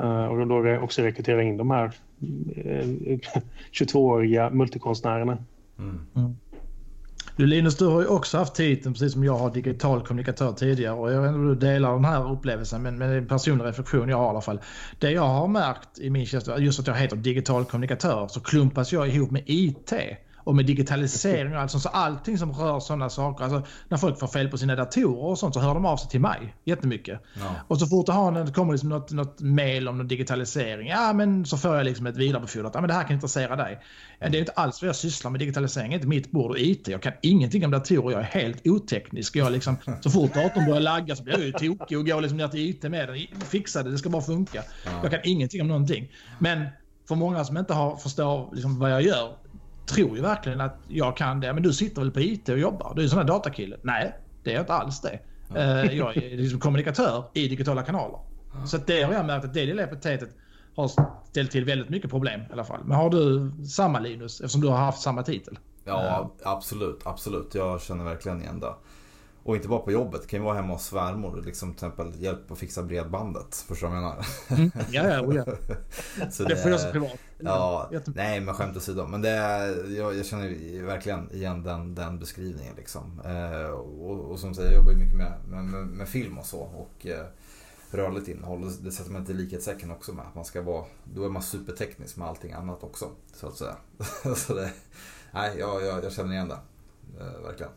[0.00, 3.18] Uh, och då också rekrytera in de här uh, eh,
[3.72, 5.38] 22-åriga multikonstnärerna
[5.78, 6.36] Mm.
[7.40, 10.94] Du Linus, du har ju också haft titeln precis som jag har digital kommunikatör tidigare
[10.94, 13.26] och jag vet inte om du delar den här upplevelsen men, men det är en
[13.28, 14.60] personlig reflektion jag har i alla fall.
[14.98, 18.92] Det jag har märkt i min tjänst, just att jag heter digital kommunikatör så klumpas
[18.92, 19.92] jag ihop med IT
[20.44, 21.82] och med digitalisering och allt sånt.
[21.82, 23.44] Så allting som rör sådana saker.
[23.44, 26.10] Alltså, när folk får fel på sina datorer och sånt så hör de av sig
[26.10, 27.20] till mig jättemycket.
[27.34, 27.54] Ja.
[27.68, 31.12] Och så fort det, har, det kommer liksom något, något mail om någon digitalisering, ja
[31.12, 32.72] men så får jag liksom ett vidarebefordrat.
[32.74, 33.80] Ja men det här kan intressera dig.
[34.18, 35.40] Det är inte alls vad jag sysslar med.
[35.40, 36.88] Digitalisering är inte mitt bord och IT.
[36.88, 38.12] Jag kan ingenting om datorer.
[38.12, 39.36] Jag är helt oteknisk.
[39.36, 42.38] Jag liksom, så fort datorn börjar lagga så blir jag ju tokig och går liksom
[42.38, 43.40] ner till IT med den.
[43.40, 44.62] Fixa det, det ska bara funka.
[44.84, 44.90] Ja.
[45.02, 46.12] Jag kan ingenting om någonting.
[46.38, 46.66] Men
[47.08, 49.36] för många som inte har, förstår liksom vad jag gör
[49.90, 51.52] tror ju verkligen att jag kan det.
[51.52, 52.92] Men du sitter väl på IT och jobbar?
[52.94, 53.76] Du är en sån här datakille.
[53.82, 55.18] Nej, det är jag inte alls det.
[55.50, 55.96] Mm.
[55.96, 58.18] Jag är liksom kommunikatör i digitala kanaler.
[58.66, 60.28] Så det har jag märkt att det lilla epitetet
[60.76, 60.90] har
[61.24, 62.80] ställt till väldigt mycket problem i alla fall.
[62.84, 65.58] Men har du samma Linus eftersom du har haft samma titel?
[65.84, 67.00] Ja, absolut.
[67.04, 67.54] Absolut.
[67.54, 68.74] Jag känner verkligen igen det.
[69.42, 71.42] Och inte bara på jobbet, det kan ju vara hemma hos svärmor.
[71.44, 73.54] Liksom till exempel hjälp att fixa bredbandet.
[73.54, 74.26] Förstår du vad jag menar?
[74.48, 74.70] Mm.
[74.90, 75.44] Ja, ja, oh ja.
[76.30, 77.18] så det, det får jag så privat.
[77.38, 79.06] Ja, nej men skämt åsido.
[79.06, 82.74] Men det är, jag, jag, känner verkligen igen den, den beskrivningen.
[82.76, 83.20] Liksom.
[83.24, 86.58] Eh, och, och, som säger, jag jobbar ju mycket med, med, med, film och så.
[86.60, 87.26] Och eh,
[87.90, 88.70] rörligt innehåll.
[88.82, 90.26] Det sätter man inte i likhetstecken också med.
[90.26, 93.08] Att man ska vara, då är man superteknisk med allting annat också.
[93.34, 93.76] Så att säga.
[94.36, 94.70] så det,
[95.32, 96.58] nej, jag, jag, jag känner igen det.
[97.20, 97.72] Eh, verkligen.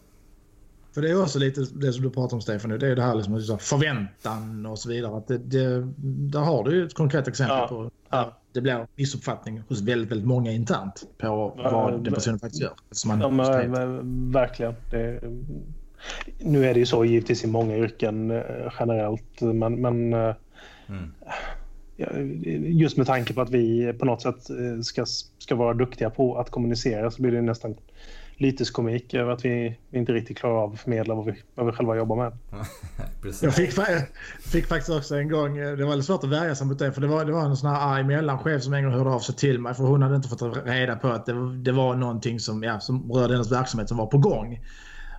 [0.94, 2.78] För det är också lite det som du pratar om Stefan nu.
[2.78, 5.18] Det är det här liksom, förväntan och så vidare.
[5.18, 5.92] Att det, det,
[6.32, 7.68] där har du ett konkret exempel ja.
[7.68, 8.38] på ja.
[8.52, 12.74] det blir missuppfattning hos väldigt, väldigt många internt på ja, vad den personen faktiskt gör.
[13.06, 14.76] Man ja, men, men, verkligen.
[14.92, 15.22] Det,
[16.40, 19.42] nu är det ju så givetvis i många yrken eh, generellt.
[19.42, 20.36] Men, men eh,
[20.88, 21.14] mm.
[22.78, 25.06] just med tanke på att vi på något sätt eh, ska,
[25.38, 27.76] ska vara duktiga på att kommunicera så blir det nästan
[28.38, 31.96] lyteskomik över att vi inte riktigt klarar av att förmedla vad vi, vad vi själva
[31.96, 32.38] jobbar med.
[33.42, 33.72] jag fick,
[34.40, 36.92] fick, faktiskt också en gång, eh, det var lite svårt att värja sig mot det,
[36.92, 39.20] för det var, det var en sån här arg mellanchef som en gång hörde av
[39.20, 42.40] sig till mig, för hon hade inte fått reda på att det, det var någonting
[42.40, 44.60] som, ja, som rörde hennes verksamhet som var på gång.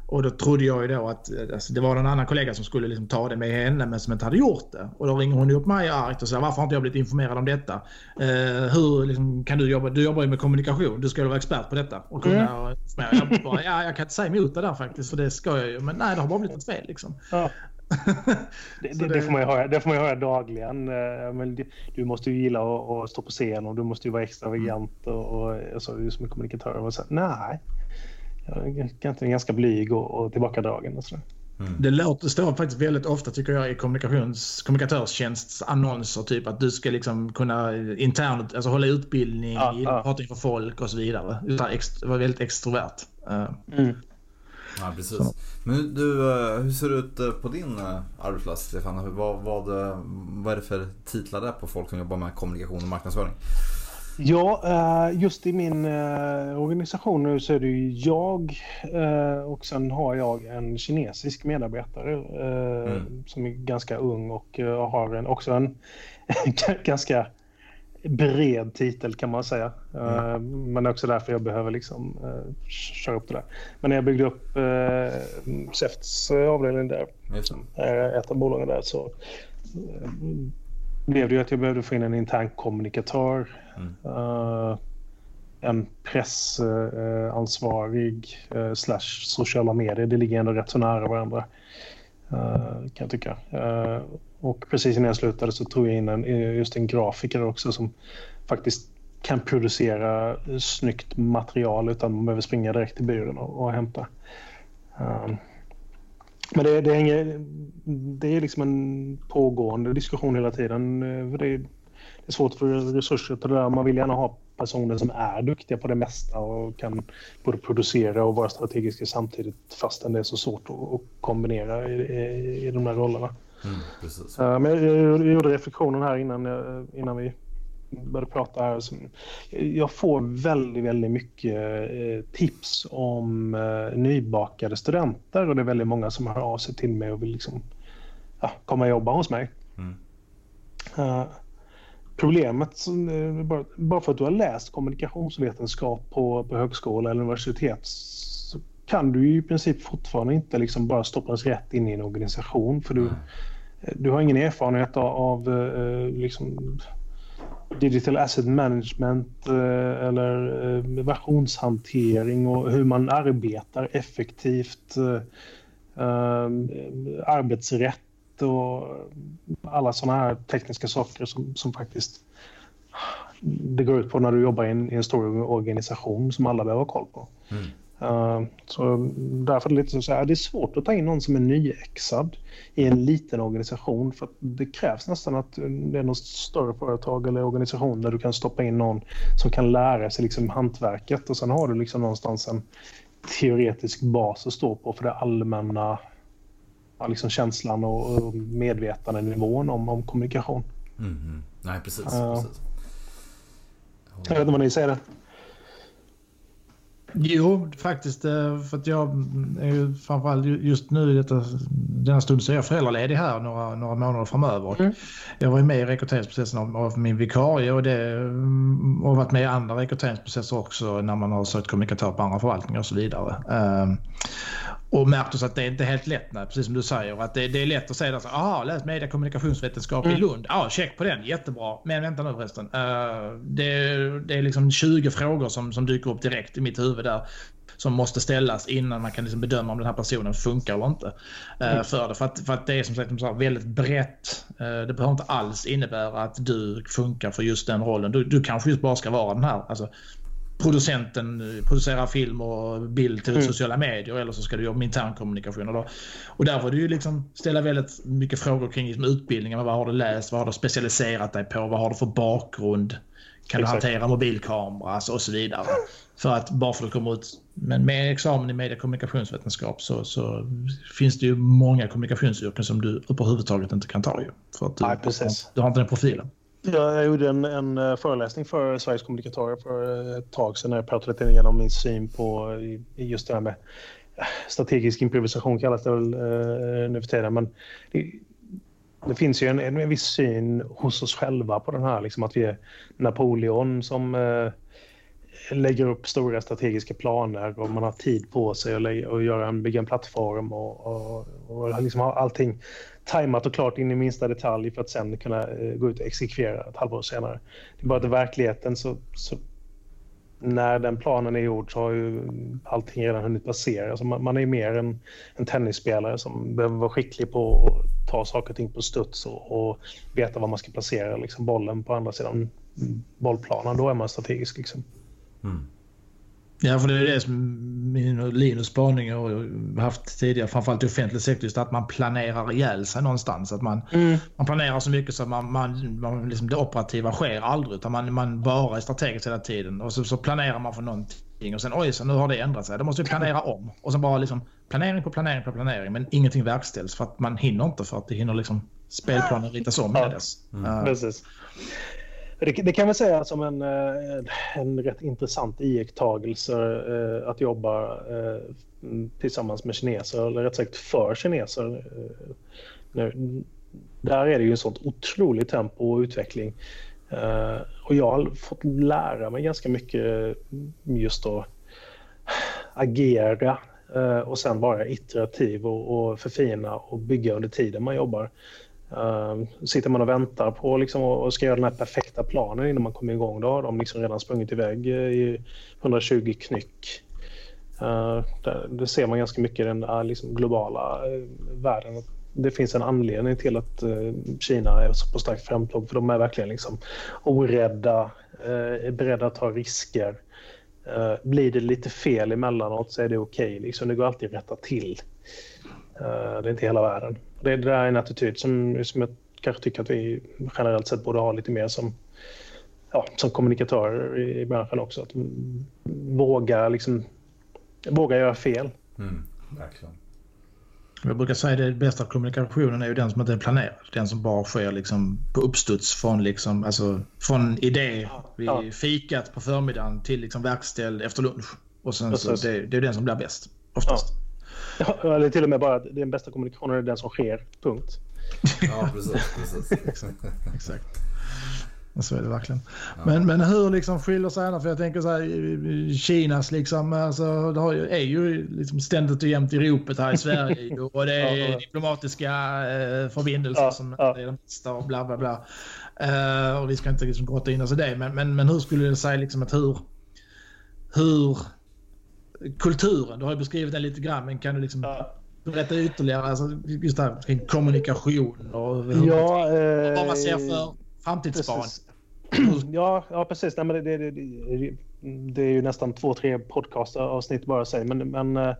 [0.06, 2.88] Och då trodde jag ju då att alltså, det var en annan kollega som skulle
[2.88, 4.88] liksom ta det med henne men som inte hade gjort det.
[4.98, 7.38] Och då ringer hon upp mig argt och säger varför har inte jag blivit informerad
[7.38, 7.74] om detta?
[8.20, 9.90] Eh, hur liksom, kan du jobba?
[9.90, 11.00] Du jobbar ju med kommunikation.
[11.00, 12.02] Du ska ju vara expert på detta.
[12.08, 12.76] Och kunna mm.
[12.96, 15.68] jag, bara, ja, jag kan inte säga emot det där faktiskt för det ska jag
[15.68, 15.80] ju.
[15.80, 17.14] Men nej, det har bara blivit ett fel liksom.
[17.30, 17.50] Ja.
[18.82, 20.88] det, det, det, får man ju höra, det får man höra dagligen.
[20.88, 21.58] Eh, men
[21.94, 25.26] du måste ju gilla att, stå på scen och du måste ju vara extravagant och,
[25.26, 26.74] och, och så, som kommunikatör.
[26.74, 27.60] Och så, nej,
[28.46, 30.96] jag är ganska blyg och, och tillbakadragen.
[30.96, 31.18] Och så.
[31.60, 31.74] Mm.
[31.78, 36.70] Det låter, står faktiskt väldigt ofta tycker jag i kommunikations, kommunikatörstjänsts annonser typ att du
[36.70, 40.02] ska liksom kunna internt, alltså hålla utbildning, ja, ja.
[40.02, 41.38] prata inför folk och så vidare.
[41.46, 42.94] Utan ext, vara väldigt extrovert.
[43.30, 43.48] Uh.
[43.78, 43.96] Mm.
[44.80, 45.16] Ja precis.
[45.16, 45.34] Så.
[45.64, 47.78] Men du, eh, hur ser det ut eh, på din
[48.18, 49.16] arbetsplats Stefan?
[49.16, 49.64] Vad, vad,
[50.44, 53.34] vad är det för titlar där på folk som jobbar med kommunikation och marknadsföring?
[54.18, 58.58] Ja, eh, just i min eh, organisation nu så är det ju jag
[58.92, 63.24] eh, och sen har jag en kinesisk medarbetare mm.
[63.26, 65.74] som är ganska ung och har en, också en
[66.84, 67.26] ganska
[68.02, 69.72] bred titel kan man säga.
[69.94, 70.72] Mm.
[70.72, 72.16] Men också därför jag behöver liksom
[73.04, 73.44] köra upp det där.
[73.80, 74.48] Men när jag byggde upp
[75.72, 77.06] SEFTs avdelning där,
[78.18, 79.10] ett av bolagen där, så
[81.06, 83.48] blev det ju att jag behövde få in en intern kommunikatör.
[83.76, 83.94] Mm.
[84.16, 84.78] Uh,
[85.60, 90.06] en pressansvarig uh, slash sociala medier.
[90.06, 91.44] Det ligger ändå rätt så nära varandra.
[92.32, 93.36] Uh, kan jag tycka.
[94.40, 96.24] Och precis innan jag slutade så tog jag in en,
[96.56, 97.92] just en grafiker också som
[98.46, 98.90] faktiskt
[99.22, 104.06] kan producera snyggt material utan man behöver springa direkt till byrån och, och hämta.
[106.54, 107.26] Men det, det, är inget,
[108.20, 111.00] det är liksom en pågående diskussion hela tiden.
[111.38, 113.70] Det är, det är svårt att få resurser till det där.
[113.70, 117.02] Man vill gärna ha personer som är duktiga på det mesta och kan
[117.44, 122.66] både producera och vara strategiska samtidigt fastän det är så svårt att, kombinera i, i,
[122.66, 123.34] i de här rollerna.
[123.64, 126.46] Mm, Men jag, jag, gjorde reflektionen här innan,
[126.94, 127.32] innan vi
[128.02, 128.80] började prata här.
[129.50, 131.54] Jag får väldigt, väldigt mycket
[131.90, 136.74] eh, tips om eh, nybakade studenter och det är väldigt många som hör av sig
[136.74, 137.62] till mig och vill liksom,
[138.40, 139.50] ja, komma och jobba hos mig.
[139.78, 139.94] Mm.
[140.98, 141.24] Uh,
[142.16, 142.84] problemet,
[143.44, 149.12] bara, bara för att du har läst kommunikationsvetenskap på, på högskola eller universitet så kan
[149.12, 152.94] du ju i princip fortfarande inte liksom bara stoppas rätt in i en organisation för
[152.94, 153.14] du, mm.
[153.94, 155.48] du har ingen erfarenhet av, av
[156.12, 156.78] liksom,
[157.80, 160.46] digital asset management eh, eller
[160.76, 164.96] eh, versionshantering och hur man arbetar effektivt.
[164.96, 165.22] Eh,
[166.04, 166.68] ehm,
[167.26, 168.96] arbetsrätt och
[169.62, 172.20] alla sådana här tekniska saker som, som faktiskt
[173.40, 176.64] det går ut på när du jobbar i en, i en stor organisation som alla
[176.64, 177.28] behöver ha koll på.
[177.50, 177.64] Mm.
[178.04, 181.20] Uh, så därför är det lite så här, det är svårt att ta in någon
[181.20, 182.36] som är nyexad
[182.74, 187.44] i en liten organisation för det krävs nästan att det är något större företag eller
[187.44, 189.00] organisation där du kan stoppa in någon
[189.42, 192.62] som kan lära sig liksom hantverket och sen har du liksom någonstans en
[193.40, 195.98] teoretisk bas att stå på för det allmänna
[197.08, 200.64] liksom känslan och medvetandenivån om, om kommunikation.
[200.98, 201.42] Mm.
[201.62, 202.14] Nej, precis.
[202.14, 202.60] Uh, precis.
[204.16, 204.96] Jag vet inte vad ni säger.
[207.14, 208.24] Jo, faktiskt.
[208.24, 209.08] Eh, för att jag
[209.60, 211.44] är ju framförallt just nu i detta,
[212.04, 214.80] denna stund så är jag föräldraledig här några, några månader framöver.
[214.80, 214.92] Mm.
[215.38, 219.32] Jag var ju med i rekryteringsprocessen av, av min vikarie och, det, mm, och varit
[219.32, 222.94] med i andra rekryteringsprocesser också när man har sökt kommunikatör på andra förvaltningar och så
[222.94, 223.36] vidare.
[224.94, 227.22] Och märkt oss att det är inte helt lätt, nej, precis som du säger.
[227.22, 230.16] Att det, det är lätt att säga att aha, läs media kommunikationsvetenskap mm.
[230.16, 230.46] i Lund.
[230.48, 231.78] Ja, check på den, jättebra.
[231.84, 232.64] Men vänta nu förresten.
[232.64, 233.66] Uh, det,
[234.20, 237.26] det är liksom 20 frågor som, som dyker upp direkt i mitt huvud där
[237.76, 241.06] som måste ställas innan man kan liksom bedöma om den här personen funkar eller inte.
[241.06, 241.84] Uh, mm.
[241.84, 242.14] för, det.
[242.14, 244.46] För, att, för att det är som sagt som väldigt brett.
[244.60, 248.12] Uh, det behöver inte alls innebära att du funkar för just den rollen.
[248.12, 249.62] Du, du kanske just bara ska vara den här.
[249.68, 249.88] Alltså,
[250.58, 253.46] producenten producerar film och bild till mm.
[253.46, 255.68] sociala medier eller så ska du jobba med internkommunikation.
[255.68, 255.86] Och, då,
[256.26, 259.64] och där får du ju liksom ställa väldigt mycket frågor kring liksom utbildningen.
[259.64, 260.32] Vad har du läst?
[260.32, 261.66] Vad har du specialiserat dig på?
[261.66, 262.96] Vad har du för bakgrund?
[263.46, 263.82] Kan Exakt.
[263.82, 265.66] du hantera mobilkamera alltså, och så vidare.
[266.16, 270.50] För att bara för att komma ut men med examen i media kommunikationsvetenskap så, så,
[270.98, 274.30] finns det ju många kommunikationsyrken som du överhuvudtaget inte kan ta ju.
[274.58, 275.50] För att du, Nej, precis.
[275.54, 276.30] du har inte den profilen.
[276.66, 280.78] Jag gjorde en, en eh, föreläsning för Sveriges Kommunikatörer för eh, ett tag sedan när
[280.78, 282.58] jag pratade lite igenom min syn på
[282.96, 283.54] just det här med
[284.16, 287.34] eh, strategisk improvisation kallas det väl eh, nu för tiden.
[287.34, 287.48] Men
[287.92, 288.12] det,
[289.06, 292.36] det finns ju en, en, viss syn hos oss själva på den här, liksom att
[292.36, 292.58] vi är
[292.96, 294.52] Napoleon som eh,
[295.50, 299.62] lägger upp stora strategiska planer och man har tid på sig att, att göra en,
[299.62, 302.58] bygga en plattform och, och, och liksom allting
[303.04, 306.06] tajmat och klart in i minsta detalj för att sen kunna eh, gå ut och
[306.06, 307.40] exekvera ett halvår senare.
[307.80, 309.36] Det är bara att i verkligheten så, så
[310.38, 312.28] när den planen är gjord så har ju
[312.64, 313.90] allting redan hunnit passera.
[313.90, 315.00] Alltså man, man är mer en,
[315.36, 319.70] en tennisspelare som behöver vara skicklig på att ta saker och ting på studs och,
[319.70, 319.78] och
[320.14, 322.50] veta var man ska placera liksom bollen på andra sidan
[323.18, 323.76] bollplanen.
[323.76, 324.58] Då är man strategisk.
[324.58, 324.84] Liksom.
[325.44, 325.66] Mm.
[326.60, 330.86] Ja, för det är det som min och Linus spaning har haft tidigare, framförallt i
[330.86, 333.52] offentlig sektor, just att man planerar ihjäl sig någonstans.
[333.52, 334.18] Att man, mm.
[334.36, 337.92] man planerar så mycket så att man, man, man liksom det operativa sker aldrig, utan
[337.92, 339.80] man, man bara är strategisk hela tiden.
[339.80, 342.66] Och så, så planerar man för någonting och sen oj, så nu har det ändrat
[342.66, 342.78] sig.
[342.78, 343.70] Då måste vi planera om.
[343.80, 347.36] Och sen bara liksom planering på planering på planering, men ingenting verkställs för att man
[347.36, 350.08] hinner inte för att det hinner liksom spelplanen ritas om ja.
[350.08, 350.36] dess.
[350.52, 350.64] Mm.
[350.64, 351.24] Uh, Precis.
[352.44, 356.52] Det, det, kan man säga som en, eh, en rätt intressant iakttagelse
[356.88, 358.40] eh, att jobba eh,
[359.20, 361.84] tillsammans med kineser, eller rätt sagt för kineser.
[364.00, 366.52] Där är det ju en sånt otroligt tempo och utveckling.
[367.84, 370.36] Och jag har fått lära mig ganska mycket
[370.82, 371.46] just att
[372.74, 373.58] agera
[374.24, 378.30] och sen vara iterativ och förfina och bygga under tiden man jobbar.
[378.96, 382.82] Uh, sitter man och väntar på liksom, och ska göra den här perfekta planen innan
[382.82, 385.40] man kommer igång, då har de liksom redan sprungit iväg eh, i
[385.80, 387.02] 120 knyck.
[387.82, 391.24] Uh, det, det, ser man ganska mycket i den där, liksom, globala uh,
[391.62, 392.02] världen.
[392.32, 396.10] Det finns en anledning till att eh, Kina är så på starkt framtåg för de
[396.10, 396.78] är verkligen liksom,
[397.22, 398.10] orädda,
[398.44, 400.16] är beredda att ta risker.
[400.86, 404.28] Ehm, blir det lite fel emellanåt så är det okej, okay, liksom, det går alltid
[404.28, 405.00] att rätta till
[405.98, 407.18] det är inte hela världen.
[407.40, 410.20] Det, är en attityd som, som jag kanske tycker att vi
[410.58, 411.94] generellt sett borde ha lite mer som,
[412.92, 415.02] ja, som kommunikatörer i, i branschen också.
[415.02, 415.10] Att
[416.16, 417.04] våga, liksom,
[417.90, 418.70] våga göra fel.
[418.98, 419.22] Mm,
[419.58, 419.94] verkligen.
[421.02, 423.74] Jag brukar säga att det bästa av kommunikationen är ju den som inte är planerad.
[423.92, 428.62] Den som bara sker liksom på uppstuds från, liksom, alltså, från idé vid ja.
[428.72, 431.54] fikat på förmiddagen till liksom verkställd efter lunch.
[431.82, 434.06] Och sen så det, det är den som blir bäst oftast.
[434.10, 434.23] Ja.
[434.78, 437.98] Ja, eller till och med bara att den bästa kommunikationen är den som sker, punkt.
[438.62, 439.34] Ja, precis.
[439.36, 439.72] precis.
[440.54, 440.84] Exakt.
[442.00, 442.60] Så är det verkligen.
[442.96, 443.02] Ja.
[443.06, 444.62] Men, men hur liksom skiljer sig annars?
[444.62, 449.52] För jag tänker så här, Kinas liksom, alltså, det är ju liksom ständigt och jämt
[449.52, 451.58] i ropet här i Sverige och det är ja, ja.
[451.58, 452.30] diplomatiska
[452.70, 454.18] eh, förbindelser som ja.
[454.18, 455.44] är de bästa och bla bla bla.
[456.02, 458.58] Uh, och vi ska inte liksom grotta in oss i det, men, men, men hur
[458.58, 459.78] skulle du säga liksom att hur...
[460.94, 461.38] Hur...
[462.58, 465.14] Kulturen, du har ju beskrivit den lite grann, men kan du liksom ja.
[465.44, 466.22] berätta ytterligare?
[466.22, 471.64] Alltså, just det här kring kommunikation och ja, eh, vad man ser för framtidsspan.
[472.72, 473.56] Ja, ja, precis.
[473.56, 474.76] Nej, men det, det, det,
[475.32, 477.84] det är ju nästan två, tre podcastavsnitt bara sig.
[477.84, 478.54] Men, men äh,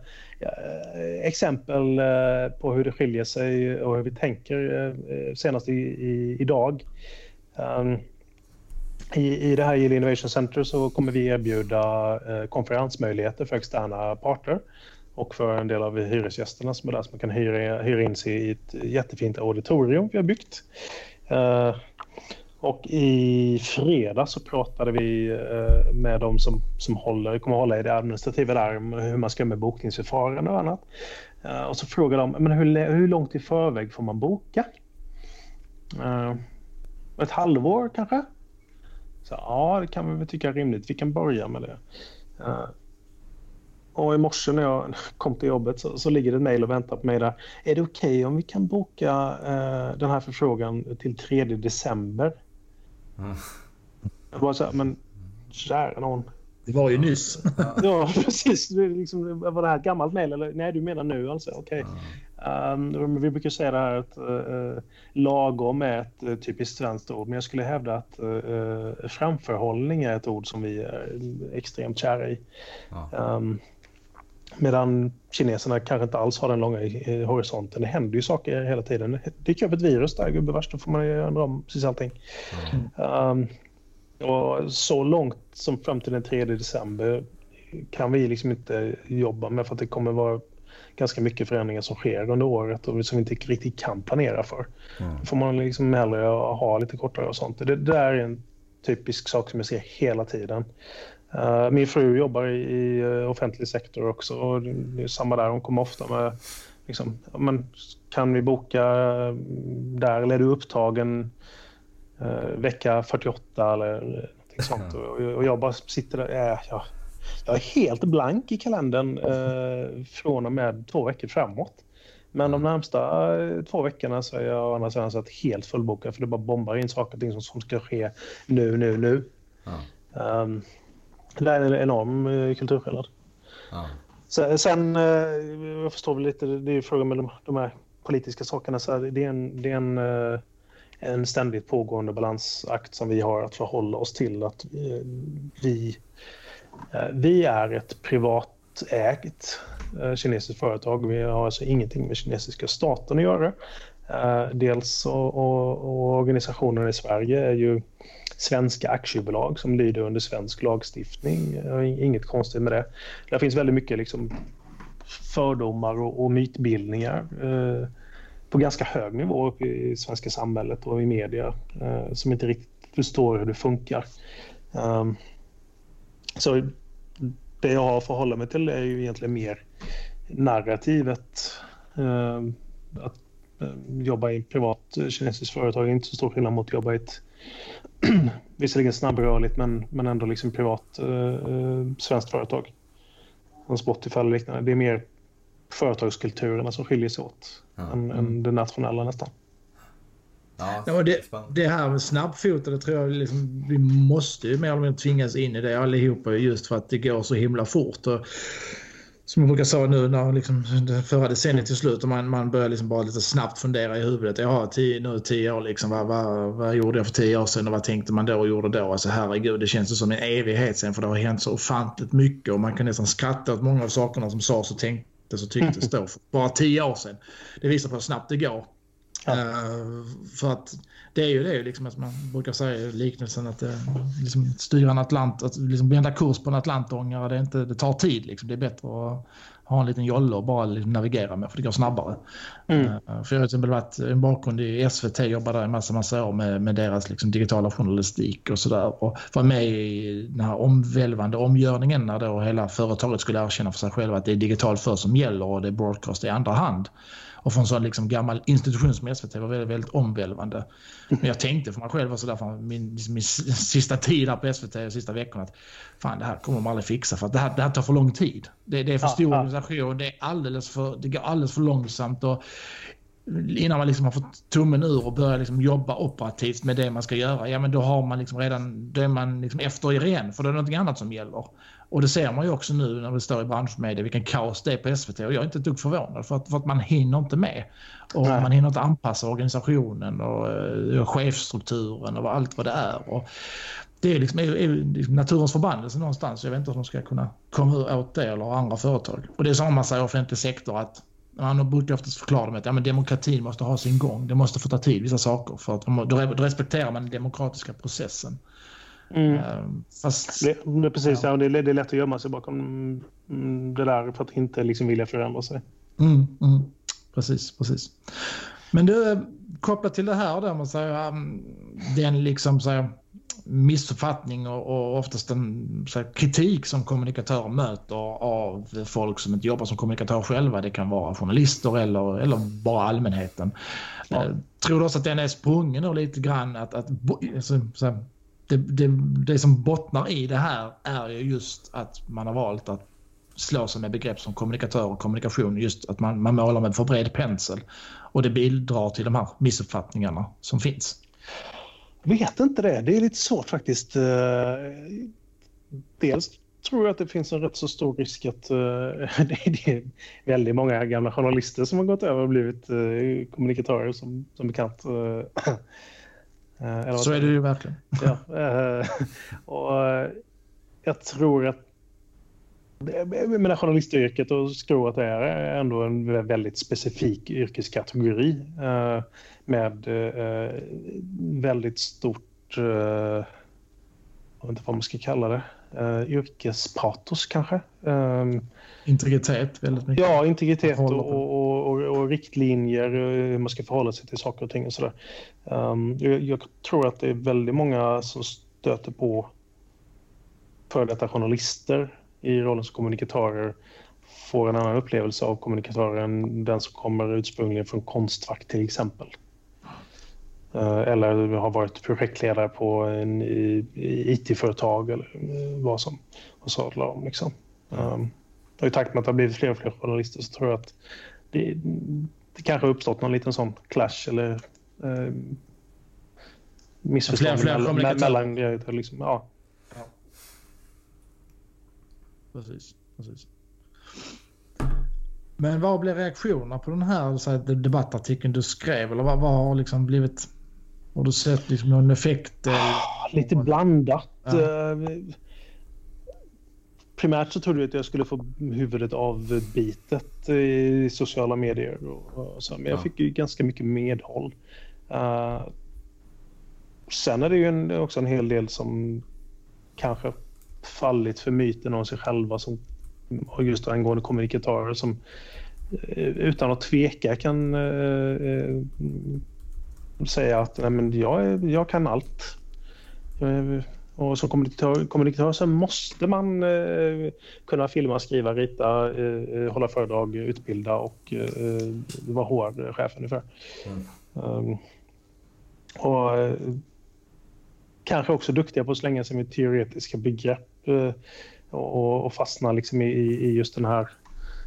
[1.21, 6.37] exempel äh, på hur det skiljer sig och hur vi tänker äh, senast i, i,
[6.39, 6.85] idag.
[7.55, 7.99] Um,
[9.13, 14.15] i, I det här Yield Innovation Center så kommer vi erbjuda eh, konferensmöjligheter för externa
[14.15, 14.59] parter
[15.15, 18.33] och för en del av hyresgästerna som är där som kan hyra, hyra in sig
[18.33, 20.63] i ett jättefint auditorium vi har byggt.
[21.27, 21.75] Eh,
[22.59, 27.83] och i fredag så pratade vi eh, med de som, som håller, kommer hålla i
[27.83, 30.81] det administrativa där, hur man ska göra med bokningsförfarande och annat.
[31.43, 34.65] Eh, och så frågade de, men hur, hur långt i förväg får man boka?
[36.03, 36.33] Eh,
[37.21, 38.21] ett halvår kanske?
[39.25, 40.89] Så, ja, det kan vi väl tycka är rimligt.
[40.89, 41.77] Vi kan börja med det.
[43.93, 46.69] Och i morse när jag kom till jobbet så, så ligger det ett mejl och
[46.69, 47.33] väntar på mig där.
[47.63, 52.33] Är det okej okay om vi kan boka eh, den här förfrågan till 3 december?
[53.17, 53.35] Mm.
[54.31, 54.95] Jag bara så här, men
[55.49, 56.23] kära någon.
[56.65, 57.43] Det var ju nyss.
[57.83, 58.71] ja, precis.
[58.71, 60.51] Liksom, var det här ett gammalt mejl?
[60.55, 61.51] Nej, du menar nu alltså?
[61.51, 61.81] Okej.
[61.81, 61.81] Okay.
[61.81, 62.03] Mm.
[62.37, 64.77] Um, vi brukar säga det här att uh,
[65.13, 70.15] lagom är ett uh, typiskt svenskt ord, men jag skulle hävda att uh, framförhållning är
[70.15, 71.19] ett ord som vi är
[71.53, 72.39] extremt kära i.
[73.11, 73.59] Um,
[74.57, 76.79] Medan kineserna kanske inte alls har den långa
[77.25, 77.81] horisonten.
[77.81, 79.11] Det händer ju saker hela tiden.
[79.11, 82.11] Det dyker upp ett virus där, gubevars, då får man ju ändra om precis allting.
[82.95, 83.47] Um,
[84.29, 87.23] och så långt som fram till den 3 december
[87.89, 90.39] kan vi liksom inte jobba med för att det kommer vara
[90.95, 94.67] ganska mycket förändringar som sker under året och som vi inte riktigt kan planera för.
[94.99, 95.17] Mm.
[95.19, 97.57] Då får man liksom hellre ha lite kortare och sånt.
[97.59, 98.43] Det, där är en
[98.85, 100.65] typisk sak som jag ser hela tiden.
[101.35, 105.49] Uh, min fru jobbar i, i uh, offentlig sektor också och det är samma där.
[105.49, 106.37] Hon kommer ofta med
[106.87, 107.67] liksom, men,
[108.09, 109.33] kan vi boka uh,
[109.99, 111.31] där eller är du upptagen
[112.57, 114.93] vecka 48 eller någonting sånt.
[114.93, 116.51] Och, och, jag bara sitter där.
[116.51, 116.81] Äh, jag,
[117.45, 119.19] jag är helt blank i kalendern
[120.05, 121.73] från och med två veckor framåt.
[122.31, 123.29] Men de närmsta
[123.63, 126.75] två veckorna så är jag å andra sidan så helt fullbokad för det bara bombar
[126.75, 128.09] in saker och ting som, som ska ske
[128.45, 129.23] nu, nu, nu.
[129.63, 130.41] Ja.
[130.41, 130.61] Um,
[131.39, 133.07] det är en enorm eh, kulturskillnad.
[133.71, 133.87] Ja.
[134.57, 135.01] Sen, eh,
[135.83, 138.97] jag förstår väl lite, det är ju frågan med de, de här politiska sakerna, så
[138.97, 140.39] det är en, det är en, eh,
[140.99, 144.43] en ständigt pågående balansakt som vi har att förhålla oss till.
[144.43, 144.65] Att
[145.63, 145.97] vi,
[146.93, 149.59] Eh, vi är ett privatägt
[150.01, 151.07] eh, kinesiskt företag.
[151.07, 153.53] Vi har alltså ingenting med kinesiska staten att göra.
[154.09, 157.81] Eh, dels och, och, och organisationen i Sverige är ju
[158.37, 161.61] svenska aktiebolag som lyder under svensk lagstiftning.
[161.99, 162.85] Inget konstigt med det.
[163.29, 164.31] Det finns väldigt mycket liksom
[165.35, 167.87] fördomar och, och mytbildningar eh,
[168.49, 173.37] på ganska hög nivå i svenska samhället och i media eh, som inte riktigt förstår
[173.37, 174.05] hur det funkar.
[174.71, 175.15] Um,
[176.37, 176.61] så
[177.59, 179.63] det jag har att förhålla mig till är ju egentligen mer
[180.27, 181.51] narrativet.
[181.95, 182.41] Eh,
[183.03, 183.19] att
[183.59, 186.93] eh, jobba i ett privat kinesiskt företag är inte så stor skillnad mot att jobba
[186.93, 187.21] i ett
[188.55, 192.73] visserligen snabbrörligt men, men ändå liksom privat eh, eh, svenskt företag.
[193.67, 194.61] Som Spotify eller liknande.
[194.61, 195.03] Det är mer
[195.69, 197.91] företagskulturerna som skiljer sig åt ja.
[197.91, 199.29] än, än det nationella nästan.
[200.57, 204.81] Ja, ja det, det, här med snabbfotade tror jag liksom, vi måste ju mer eller
[204.81, 208.07] mindre tvingas in i det allihopa just för att det går så himla fort.
[208.07, 208.27] Och
[209.25, 212.51] som jag brukar säga nu när liksom, det förra decenniet till slut och man, man
[212.51, 214.37] börjar liksom bara lite snabbt fundera i huvudet.
[214.37, 215.89] Jag har tio, nu tio år liksom.
[215.89, 218.47] Vad, vad, vad gjorde jag för tio år sedan och vad tänkte man då och
[218.47, 218.91] gjorde då?
[218.91, 222.53] Alltså herregud, det känns som en evighet sen för det har hänt så ofantligt mycket
[222.53, 225.89] och man kan nästan skratta åt många av sakerna som sades och tänktes och tycktes
[225.89, 227.15] då för bara tio år sedan.
[227.61, 228.65] Det visar på hur snabbt det går.
[229.25, 229.33] Ja.
[229.33, 230.05] Uh,
[230.35, 230.77] för att
[231.13, 233.69] det är ju det liksom att man brukar säga liknelsen att uh,
[234.21, 237.75] liksom styra en Atlant, att liksom vända kurs på en atlantångare, det, är inte, det
[237.75, 238.25] tar tid.
[238.25, 238.47] Liksom.
[238.47, 239.27] Det är bättre att
[239.63, 242.15] ha en liten jolle och bara liksom navigera med för det går snabbare.
[242.67, 242.85] Mm.
[242.85, 245.93] Uh, för jag har till exempel varit en bakgrund i SVT, jobbade där en massa,
[245.93, 249.03] massa år med, med deras liksom, digitala journalistik och sådär.
[249.03, 253.79] Och var med i den här omvälvande omgörningen när då hela företaget skulle erkänna för
[253.79, 256.53] sig själva att det är digitalt för som gäller och det är broadcast i andra
[256.53, 256.89] hand.
[257.45, 260.65] Och för en sån liksom gammal institution som SVT var väldigt, väldigt omvälvande.
[261.09, 264.73] Men jag tänkte för mig själv och sådär, min, min sista tid här på SVT,
[264.73, 265.55] de sista veckorna, att
[265.99, 267.93] fan det här kommer man aldrig fixa för att det här, det här tar för
[267.93, 268.47] lång tid.
[268.65, 272.23] Det, det är för stor organisation, det, är alldeles för, det går alldeles för långsamt.
[272.23, 272.43] Och
[273.47, 277.03] innan man liksom har fått tummen ur och börjar liksom jobba operativt med det man
[277.03, 280.05] ska göra, ja men då har man liksom redan, då är man liksom efter er
[280.05, 281.45] igen för det är någonting annat som gäller.
[281.95, 284.73] Och det ser man ju också nu när det står i branschmedia vilken kaos det
[284.73, 286.79] är på SVT och jag är inte ett dugg förvånad för att, för att man
[286.79, 287.63] hinner inte med.
[288.13, 288.41] Och Nej.
[288.41, 293.09] man hinner inte anpassa organisationen och, och eh, chefsstrukturen och allt vad det är.
[293.09, 293.29] Och
[293.99, 296.43] det är, liksom, är, är naturens förbannelse någonstans.
[296.43, 299.27] Jag vet inte hur de ska kunna komma åt det eller andra företag.
[299.37, 302.65] Och det är samma man säger offentlig sektor att man brukar oftast förklara med att
[302.65, 304.27] ja, men demokratin måste ha sin gång.
[304.27, 305.57] Det måste få ta tid, vissa saker.
[305.57, 308.39] För att då respekterar man den demokratiska processen.
[309.09, 309.37] Mm.
[309.37, 310.45] Ehm, fast,
[310.81, 311.37] det, precis, ja.
[311.37, 312.59] det, det, är lätt att gömma sig bakom
[313.29, 315.61] mm, det där för att inte liksom vilja förändra sig.
[315.99, 316.61] Mm, mm.
[317.13, 317.91] Precis, precis.
[318.71, 319.25] Men du,
[319.59, 321.43] kopplat till det här där man säger, um,
[321.95, 322.85] den liksom så
[323.43, 329.65] missuppfattning och, och oftast en här, kritik som kommunikatörer möter av folk som inte jobbar
[329.65, 330.61] som kommunikatörer själva.
[330.61, 333.51] Det kan vara journalister eller, eller bara allmänheten.
[334.09, 334.23] Ja.
[334.23, 336.87] Eh, tror du också att den är sprungen lite grann att, att
[337.35, 338.05] alltså, så här,
[338.47, 338.87] det, det,
[339.25, 342.87] det som bottnar i det här är ju just att man har valt att
[343.35, 345.57] slå sig med begrepp som kommunikatör och kommunikation.
[345.57, 347.59] Just att man, man målar med för bred pensel.
[348.11, 351.01] Och det bidrar till de här missuppfattningarna som finns.
[352.03, 352.81] Jag vet inte det.
[352.81, 353.95] Det är lite svårt faktiskt.
[353.95, 354.03] Eh,
[355.99, 356.29] dels
[356.69, 358.57] tror jag att det finns en rätt så stor risk att eh,
[359.25, 359.83] det är
[360.25, 364.83] väldigt många gamla journalister som har gått över och blivit eh, kommunikatörer som, som bekant.
[366.61, 367.77] Uh, så är det ju verkligen.
[368.01, 368.17] Ja,
[369.45, 370.11] och
[370.83, 371.59] jag tror att
[373.27, 378.45] menar, journalistyrket och skro att det är ändå en väldigt specifik yrkeskategori
[379.45, 379.87] med
[381.41, 383.25] väldigt stort, jag
[384.41, 385.41] vet inte vad man ska kalla det,
[385.79, 387.59] uh, yrkespatos kanske.
[387.81, 388.47] Um,
[388.85, 390.05] integritet väldigt mycket.
[390.05, 394.51] Ja, integritet och, och, och, och, riktlinjer, hur man ska förhålla sig till saker och
[394.51, 394.93] ting och sådär.
[395.43, 399.29] Um, jag, jag, tror att det är väldigt många som stöter på
[400.69, 403.55] före detta journalister i rollen som kommunikatörer
[404.31, 409.07] får en annan upplevelse av kommunikatörer än den som kommer ursprungligen från Konstfack till exempel.
[410.55, 413.21] Eh, eller har varit projektledare på en
[413.75, 415.99] IT-företag eller eh, vad som
[416.39, 417.03] och sadlar om.
[417.03, 417.31] Liksom.
[417.69, 418.11] Um,
[418.59, 420.59] och I takt med att det har blivit fler och fler journalister så tror jag
[420.59, 420.73] att
[421.31, 421.53] det,
[422.35, 424.31] det kanske har uppstått någon liten sån clash eller
[424.83, 425.13] eh,
[426.81, 427.99] missförstånd fler, fler mellan...
[428.35, 429.25] mellan liksom, ja.
[429.75, 429.85] ja.
[432.33, 433.27] Precis, precis.
[435.37, 438.91] Men vad blev reaktionerna på den här, här debattartikeln du skrev?
[438.91, 440.34] Eller vad, vad har liksom blivit
[440.95, 442.47] har du sett liksom någon effekt?
[442.47, 444.09] Ah, lite blandat.
[444.23, 444.41] Ja.
[444.41, 444.77] Eh,
[446.95, 451.77] primärt så trodde jag att jag skulle få huvudet avbitet i sociala medier.
[451.87, 452.81] Och, så, men jag ja.
[452.83, 454.35] fick ju ganska mycket medhåll.
[454.91, 455.47] Uh,
[456.91, 459.01] sen är det ju en, också en hel del som
[459.75, 460.13] kanske
[460.61, 462.59] fallit för myten om sig själva som
[463.39, 464.97] just angående kommunikatörer som
[465.71, 467.55] eh, utan att tveka kan
[470.07, 472.37] säga att nej, men jag, jag kan allt.
[473.21, 473.63] Eh,
[473.95, 477.11] och som kommunikatör, kommunikatör så måste man eh,
[477.45, 481.73] kunna filma, skriva, rita, eh, eh hålla föredrag, utbilda och eh,
[482.07, 483.21] vara HR-chef ungefär.
[483.65, 483.85] Mm.
[484.13, 484.57] Um,
[485.79, 486.33] och eh,
[487.83, 490.49] kanske också duktiga på att slänga sig med teoretiska begrepp
[491.49, 493.89] och, och, fastna liksom i, i just den här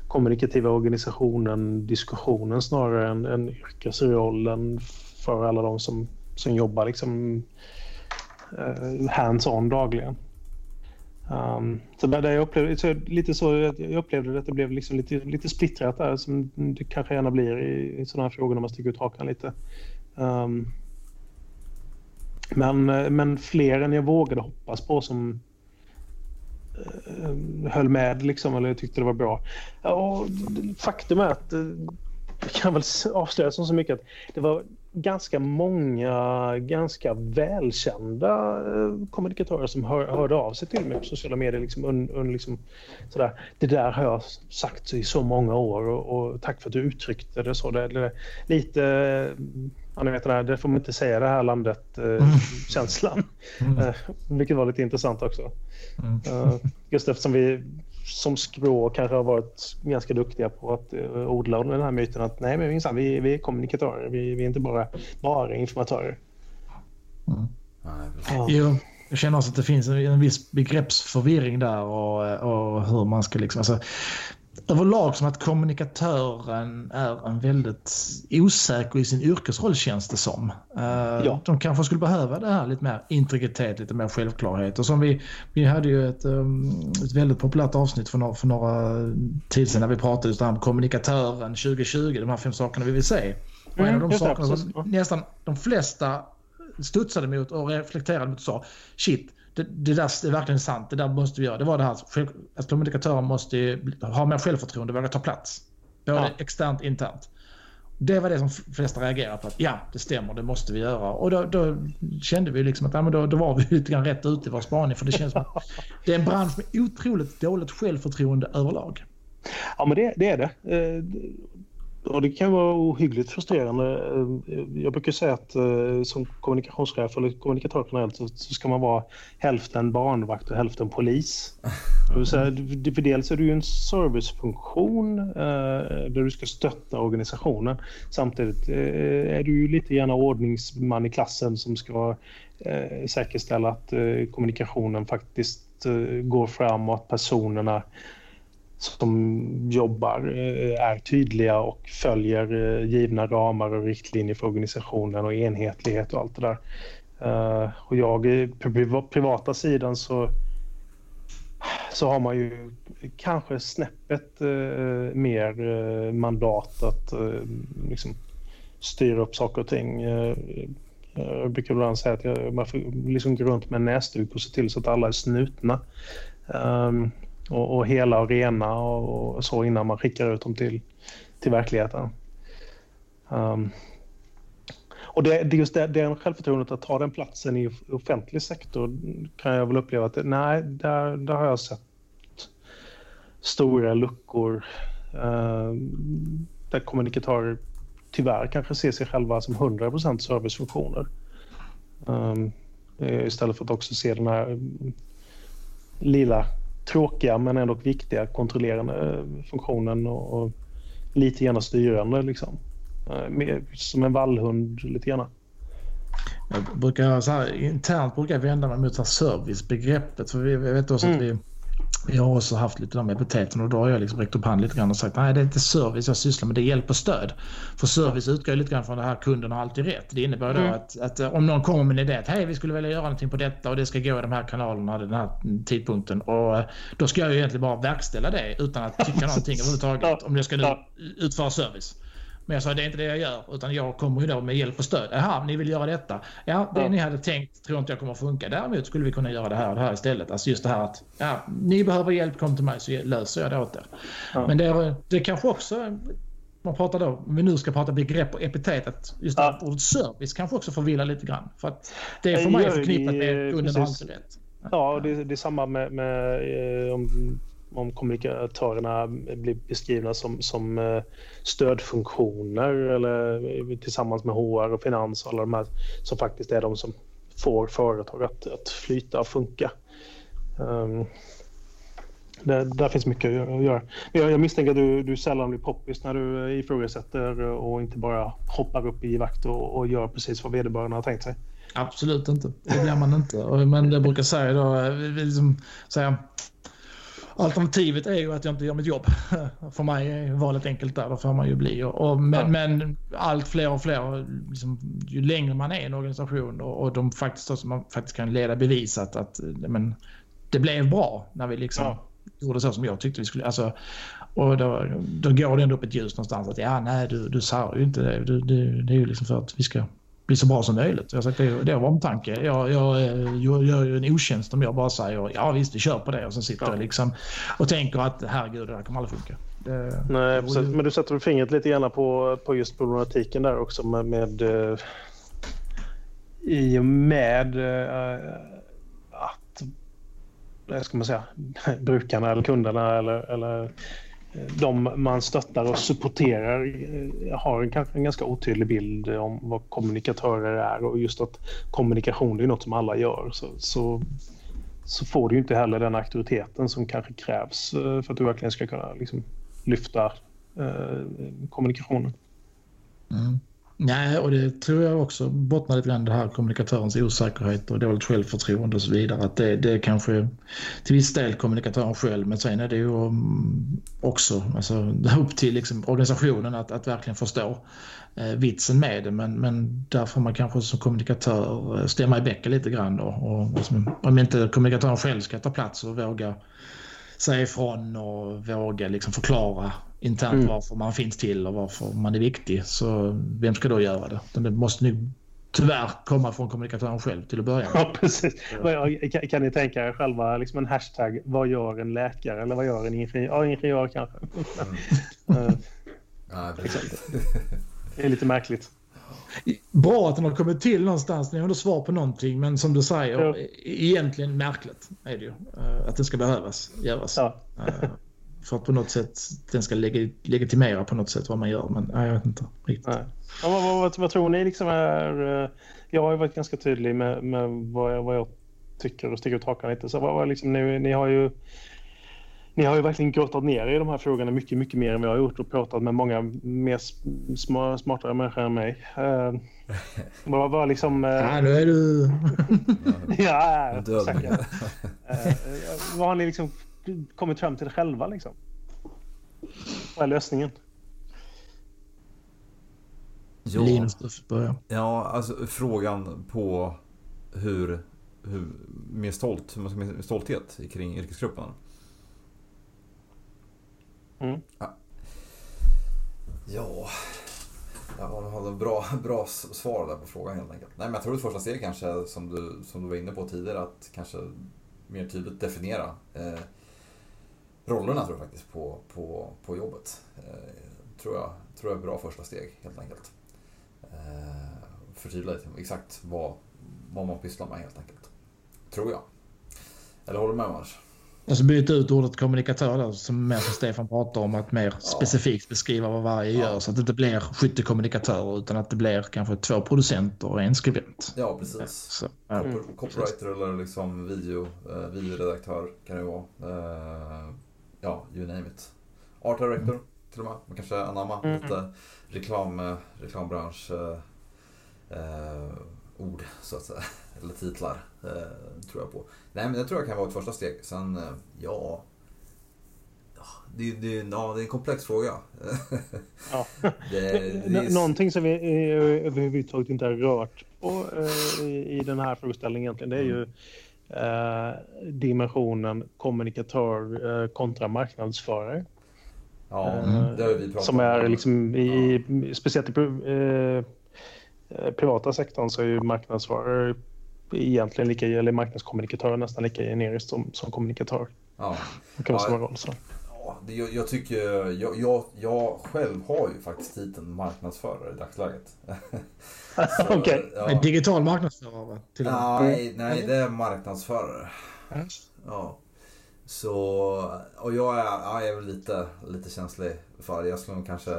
[0.09, 4.81] kommunikativa organisationen, diskussionen snarare än, än yrkesrollen
[5.19, 7.43] för alla de som, som jobbar liksom
[8.59, 10.17] uh, hands-on dagligen.
[11.31, 15.15] Um, så där jag upplevde, så lite så, jag upplevde att det blev liksom lite,
[15.19, 18.71] lite splittrat där som det kanske gärna blir i, i sådana här frågor när man
[18.71, 19.53] sticker ut hakan lite.
[20.15, 20.67] Um,
[22.51, 22.85] men,
[23.17, 25.41] men fler än jag vågade hoppas på som
[26.79, 29.41] uh, höll med liksom, eller tyckte det var bra.
[29.83, 30.27] Och
[30.79, 31.61] faktum är att eh,
[32.41, 32.83] jag kan väl
[33.15, 40.35] avslöja så mycket att det var ganska många ganska välkända eh, kommunikatörer som hör, hörde
[40.35, 41.61] av sig till mig på sociala medier.
[41.61, 42.59] Liksom, un, un, liksom,
[43.11, 43.41] sådär.
[43.59, 46.81] Det där har jag sagt i så många år och, och tack för att du
[46.81, 47.71] uttryckte det så.
[47.71, 48.13] Det, det,
[48.47, 48.81] lite,
[49.97, 53.25] ja, ni vet det, där, det får man inte säga det här landet-känslan.
[53.61, 53.79] Eh, mm.
[53.79, 53.95] mm.
[54.39, 55.51] vilket var lite intressant också.
[55.99, 56.43] Mm.
[56.45, 56.55] Uh,
[56.91, 57.63] just eftersom vi
[58.09, 62.41] som skrå kanske har varit ganska duktiga på att uh, odla den här myten att
[62.41, 64.89] nej men minsann, vi, vi är kommunikatörer, vi, vi är inte bara,
[65.21, 66.19] bara informatörer.
[67.29, 67.49] Mm.
[68.29, 68.47] Ja.
[68.49, 68.77] Jo,
[69.09, 73.23] jag känner också att det finns en, en viss begreppsförvirring där och, och hur man
[73.23, 73.61] ska liksom...
[73.61, 73.79] Alltså,
[74.69, 77.93] överlag som att kommunikatören är en väldigt
[78.31, 80.53] osäker i sin yrkesroll känns det som.
[80.77, 80.85] Uh,
[81.25, 81.41] ja.
[81.45, 84.79] De kanske skulle behöva det här lite mer integritet, lite mer självklarhet.
[84.79, 88.47] Och som vi, vi hade ju ett, um, ett väldigt populärt avsnitt för några, för
[88.47, 89.05] några
[89.49, 93.05] tid sedan när vi pratade just om kommunikatören 2020, de här fem sakerna vi vill
[93.05, 93.35] se.
[93.77, 96.23] Och en av de mm, sakerna som nästan de flesta
[96.79, 98.65] studsade mot och reflekterade mot och sa
[98.97, 99.33] shit,
[99.63, 101.59] det, det där är verkligen sant, det där måste vi göra.
[101.59, 101.97] Det var det här
[102.57, 105.63] att kommunikatören måste ha mer självförtroende våga ta plats.
[106.05, 106.29] Både ja.
[106.39, 107.29] externt och internt.
[107.99, 109.47] Det var det som flesta reagerade på.
[109.47, 111.13] Att ja, det stämmer, det måste vi göra.
[111.13, 111.77] Och då, då
[112.23, 114.53] kände vi liksom att ja, men då, då var vi lite grann rätt ute i
[114.53, 114.97] vår spaning.
[114.97, 115.63] För det känns som att
[116.05, 119.05] det är en bransch med otroligt dåligt självförtroende överlag.
[119.79, 120.51] Ja, men det, det är det.
[122.09, 123.85] Och det kan vara ohyggligt frustrerande.
[124.47, 129.05] Eh, jag brukar säga att eh, som kommunikationschef eller kommunikatör generellt så ska man vara
[129.39, 131.55] hälften barnvakt och hälften polis.
[132.95, 135.25] för dels är du en servicefunktion eh,
[136.11, 137.77] där du ska stötta organisationen.
[138.11, 142.17] Samtidigt eh, är du ju lite gärna ordningsman i klassen som ska
[143.07, 143.93] säkerställa att
[144.31, 145.87] kommunikationen faktiskt
[146.23, 147.83] går fram och att personerna
[148.79, 155.35] som jobbar eh, är tydliga och följer eh, givna ramar och riktlinjer för organisationen och
[155.35, 156.59] enhetlighet och allt det där.
[157.21, 160.31] Eh, och jag på privata sidan så
[161.93, 162.71] så har man ju
[163.17, 164.41] kanske snäppet
[165.15, 167.13] mer mandat att
[167.89, 168.15] liksom
[168.81, 170.03] styra upp saker och ting.
[171.15, 174.41] Jag brukar ibland säga att jag, man får liksom gå runt med en näsduk och
[174.41, 175.81] se till så att alla är snutna.
[176.47, 177.11] Um,
[177.49, 180.81] och, och hela och rena och, och, så innan man skickar ut dem till,
[181.41, 182.09] till verkligheten.
[183.29, 183.71] Um,
[185.01, 188.99] och det, det just det, det självförtroendet att ta den platsen i offentlig sektor
[189.37, 191.81] kan jag väl uppleva att nej, där, där har jag sett
[193.41, 194.65] stora luckor
[195.15, 195.73] uh,
[196.71, 197.59] där kommunikatörer
[198.11, 201.07] tyvärr kanske ser sig själva som 100% servicefunktioner.
[202.07, 202.53] Um,
[202.99, 204.59] istället för att också se den här
[205.99, 206.47] lila
[206.89, 210.53] tråkiga men ändå viktiga kontrollerande eh, funktionen och, och
[211.13, 212.59] lite grann styrande liksom.
[213.11, 215.27] Eh, som en vallhund lite grann.
[216.51, 221.07] Jag brukar så här, internt brukar jag vända mig mot servicebegreppet för vi vet också
[221.07, 221.19] mm.
[221.19, 221.39] att vi
[222.13, 224.63] jag har också haft lite de epiteten och då har jag liksom räckt upp handen
[224.63, 226.91] lite grann och sagt nej det är inte service jag sysslar med, det är hjälp
[226.91, 227.33] och stöd.
[227.77, 230.07] För service utgår lite grann från det här kunden har alltid rätt.
[230.11, 230.73] Det innebär då mm.
[230.73, 233.31] att, att, om någon kommer med en idé att hej vi skulle vilja göra någonting
[233.31, 235.29] på detta och det ska gå i de här kanalerna den här
[235.65, 236.63] tidpunkten och
[236.97, 240.45] då ska jag ju egentligen bara verkställa det utan att tycka någonting överhuvudtaget om jag
[240.45, 240.77] ska nu
[241.17, 241.95] utföra service.
[242.49, 244.57] Men jag sa det är inte det jag gör utan jag kommer ju då med
[244.57, 245.09] hjälp och stöd.
[245.13, 246.21] Jaha, ni vill göra detta?
[246.45, 246.89] Ja, det ja.
[246.89, 248.49] ni hade tänkt tror inte jag kommer funka.
[248.49, 250.31] Däremot skulle vi kunna göra det här och det här istället.
[250.31, 253.51] Alltså just det här att ja, ni behöver hjälp, kom till mig så löser jag
[253.51, 253.87] det åt er.
[254.35, 254.47] Ja.
[254.47, 255.99] Men det, det kanske också
[256.63, 259.59] man pratar då, om vi nu ska prata begrepp och epitet, att just ja.
[259.63, 261.49] ordet service kanske också förvillar lite grann.
[261.57, 264.39] För att det är för mig förknippat med kunden har alltid rätt.
[264.71, 266.35] Ja, det, det är samma med, med
[266.89, 267.09] eh, om
[267.75, 269.07] om kommunikatörerna
[269.37, 271.03] blir beskrivna som, som eh,
[271.43, 273.35] stödfunktioner eller
[273.73, 275.67] eh, tillsammans med HR och finans och alla de här
[276.03, 276.93] som faktiskt är de som
[277.37, 279.71] får företag att, att flyta och funka.
[280.59, 281.07] Um,
[282.43, 283.83] det, där finns mycket att göra.
[284.13, 287.99] Jag, jag misstänker att du, du sällan blir poppis när du eh, ifrågasätter och inte
[287.99, 291.35] bara hoppar upp i vakt och, och gör precis vad vederbörande har tänkt sig.
[291.75, 292.53] Absolut inte.
[292.63, 293.37] Det blir man inte.
[293.67, 294.91] Men det brukar säga då,
[295.23, 295.57] liksom,
[295.89, 296.17] säga,
[297.39, 299.07] Alternativet är ju att jag inte gör mitt jobb.
[299.73, 301.83] För mig är valet enkelt där, då får man ju bli.
[301.83, 302.49] Och, men, ja.
[302.49, 304.79] men allt fler och fler, liksom,
[305.09, 308.33] ju längre man är i en organisation och, och de faktiskt också, man faktiskt kan
[308.33, 309.95] leda bevis att, att men,
[310.51, 312.05] det blev bra när vi liksom ja.
[312.39, 313.45] gjorde så som jag tyckte vi skulle.
[313.45, 313.73] Alltså,
[314.35, 317.41] och då, då går det ändå upp ett ljus någonstans att ja, nej, du, du
[317.41, 318.25] sa ju inte det.
[318.25, 319.85] Du, du, det är ju liksom för att vi ska
[320.29, 321.13] bli så bra som möjligt.
[321.13, 322.31] Jag sagt det, det var omtanke.
[322.31, 323.01] Jag, jag,
[323.37, 326.27] jag gör ju en otjänst om jag bara säger ja visst vi kör på det
[326.27, 326.73] och sen sitter ja.
[326.73, 327.13] jag liksom
[327.59, 329.37] och tänker att herregud det här kommer aldrig funka.
[329.59, 330.69] Det, Nej, precis.
[330.69, 334.79] men du sätter fingret lite grann på, på just problematiken där också med, med uh,
[336.43, 338.33] i och med uh,
[339.11, 339.63] att,
[340.85, 341.23] ska man säga,
[341.81, 343.71] brukarna eller kunderna eller, eller
[344.61, 350.57] de man stöttar och supporterar eh, har kanske en ganska otydlig bild om vad kommunikatörer
[350.57, 354.03] är och just att kommunikation är något som alla gör så, så,
[354.85, 358.53] så får du inte heller den auktoriteten som kanske krävs eh, för att du verkligen
[358.53, 359.23] ska kunna liksom,
[359.65, 360.13] lyfta
[360.59, 361.03] eh,
[361.51, 362.13] kommunikationen.
[363.11, 363.39] Mm.
[363.81, 368.05] Nej, och det tror jag också bottnar lite grann det här kommunikatörens osäkerhet och dåligt
[368.05, 369.25] självförtroende och så vidare.
[369.25, 370.29] Att det, det är kanske
[370.85, 374.75] till viss del kommunikatören själv men sen är det ju mm, också alltså,
[375.21, 377.59] upp till liksom organisationen att, att verkligen förstå
[378.15, 379.11] eh, vitsen med det.
[379.11, 383.01] Men, men där får man kanske som kommunikatör eh, stämma i bäcken lite grann.
[383.01, 383.71] Och, och, och,
[384.03, 386.35] om inte kommunikatören själv ska ta plats och våga
[387.19, 390.47] säga ifrån och våga liksom förklara internt mm.
[390.47, 392.65] varför man finns till och varför man är viktig.
[392.65, 394.21] Så vem ska då göra det?
[394.41, 395.11] Det måste nu
[395.51, 397.81] tyvärr komma från kommunikatören själv till att börja med.
[397.83, 398.35] Ja, precis.
[399.13, 402.67] Kan, kan ni tänka er själva liksom en hashtag vad gör en läkare eller vad
[402.67, 403.23] gör en ingenjör?
[403.23, 404.19] Ja, ingenjör kanske.
[405.27, 405.53] Mm.
[406.31, 406.55] ja,
[407.97, 408.71] det är lite märkligt.
[409.71, 411.33] Bra att den har kommit till någonstans.
[411.33, 412.41] Ni har ändå svar på någonting.
[412.41, 413.37] Men som du säger, ja.
[413.65, 415.33] egentligen märkligt är det ju.
[415.57, 417.17] Eh, att det ska behövas göras.
[417.17, 417.43] Ja.
[418.43, 419.19] För att på något sätt
[419.53, 421.69] den ska leg legitimera på något sätt vad man gör.
[421.69, 422.95] Men nej, jag vet inte riktigt.
[423.43, 425.43] Ja, vad, vad, vad, tror ni liksom är...
[425.43, 425.51] Eh,
[425.91, 428.29] jag har ju varit ganska tydlig med, med vad, jag, vad jag
[428.79, 429.89] tycker och sticker ut hakan lite.
[429.89, 431.31] Så vad, vad liksom, ni, ni har ju
[432.59, 435.11] ni har ju verkligen grottat ner i de här frågorna mycket, mycket mer än vad
[435.11, 436.79] jag har gjort och pratat med många mer
[437.37, 438.85] sm smartare människor än mig.
[438.99, 439.41] Uh,
[440.25, 441.05] vad var liksom...
[441.05, 441.11] Uh...
[441.11, 442.11] Ja, nu är du...
[443.19, 444.31] ja, säkert.
[444.31, 444.39] uh,
[445.99, 446.51] vad har ni liksom
[447.15, 448.33] kommit fram till själva liksom?
[449.97, 450.51] Vad är lösningen?
[453.43, 454.57] Ja, Linus, du börja.
[454.69, 456.75] Ja, alltså frågan på
[457.33, 457.85] hur,
[458.23, 458.53] hur
[458.91, 461.51] mer stolt, hur man ska med stolthet kring yrkesgruppen.
[464.19, 464.41] Mm.
[464.59, 464.77] Ja.
[466.47, 466.87] ja.
[467.99, 470.73] Jag har en bra, bra svar där på frågan helt enkelt.
[470.77, 473.29] Nej, men jag tror att första steget kanske, som du, som du var inne på
[473.29, 474.19] tidigare, att kanske
[474.87, 476.39] mer tydligt definiera eh,
[477.69, 480.03] rollerna tror jag faktiskt på, på, på jobbet.
[480.17, 483.13] Eh, tror, jag, tror jag är bra första steg helt enkelt.
[483.83, 484.49] Eh,
[484.95, 486.35] förtydliga exakt vad,
[486.93, 488.11] vad man pysslar med helt enkelt.
[488.71, 489.03] Tror jag.
[490.07, 490.79] Eller håller du med Mars?
[491.29, 494.81] Alltså byta ut ordet kommunikatör där, som mer som Stefan pratar om, att mer ja.
[494.81, 496.39] specifikt beskriva vad varje ja.
[496.39, 496.59] gör.
[496.59, 500.43] Så att det inte blir 70 kommunikatörer utan att det blir kanske två producenter och
[500.43, 501.15] en skribent.
[501.17, 501.71] Ja, precis.
[501.71, 502.45] Så, ja.
[502.77, 506.25] Copywriter eller liksom video, eh, videoredaktör kan det vara.
[506.41, 507.35] Eh,
[507.81, 508.73] ja, you name it.
[509.23, 509.85] Art director mm.
[510.11, 510.37] till och med.
[510.47, 511.43] Man kanske anamma mm.
[511.43, 511.73] lite
[512.09, 513.99] reklam, eh, reklambransch eh,
[514.99, 515.51] eh,
[515.97, 516.81] ord så att säga.
[517.23, 517.85] Eller titlar.
[518.03, 519.05] Eh, tror jag på.
[519.33, 520.59] Nej men det tror jag kan vara ett första steg.
[520.63, 521.03] Sen, eh,
[521.41, 521.83] ja.
[523.57, 525.11] Det, det, ja, det är en komplex fråga.
[526.33, 526.47] ja.
[526.63, 527.01] det,
[527.49, 527.75] det är...
[527.75, 528.31] Någonting som vi
[529.05, 532.91] överhuvudtaget inte har rört på eh, i den här frågeställningen egentligen.
[532.91, 533.29] Det är ju eh,
[534.83, 538.65] dimensionen kommunikatör eh, kontra marknadsförare.
[539.49, 542.35] Ja, eh, det har vi pratat Som är liksom i, ja.
[542.35, 543.65] speciellt i
[544.49, 546.75] eh, privata sektorn så är ju marknadsförare
[547.33, 551.07] egentligen lika, eller marknadskommunikatör nästan lika generiskt som, som kommunikatör.
[551.37, 551.57] Ja.
[551.97, 552.57] Det kan vara ja, roll.
[552.57, 552.73] Så.
[553.29, 557.99] Ja, det, jag, jag, tycker, jag, jag, jag själv har ju faktiskt titeln marknadsförare i
[557.99, 558.57] dagsläget.
[559.81, 559.99] Okej.
[559.99, 560.23] Okay.
[560.35, 560.61] Ja.
[560.63, 561.81] Digital marknadsförare?
[561.97, 564.29] Till nej, nej, det är marknadsförare.
[565.27, 565.59] Ja.
[566.27, 566.53] Så,
[567.37, 570.29] och jag är, jag är väl lite, lite känslig för det.
[570.29, 570.91] Jag skulle nog kanske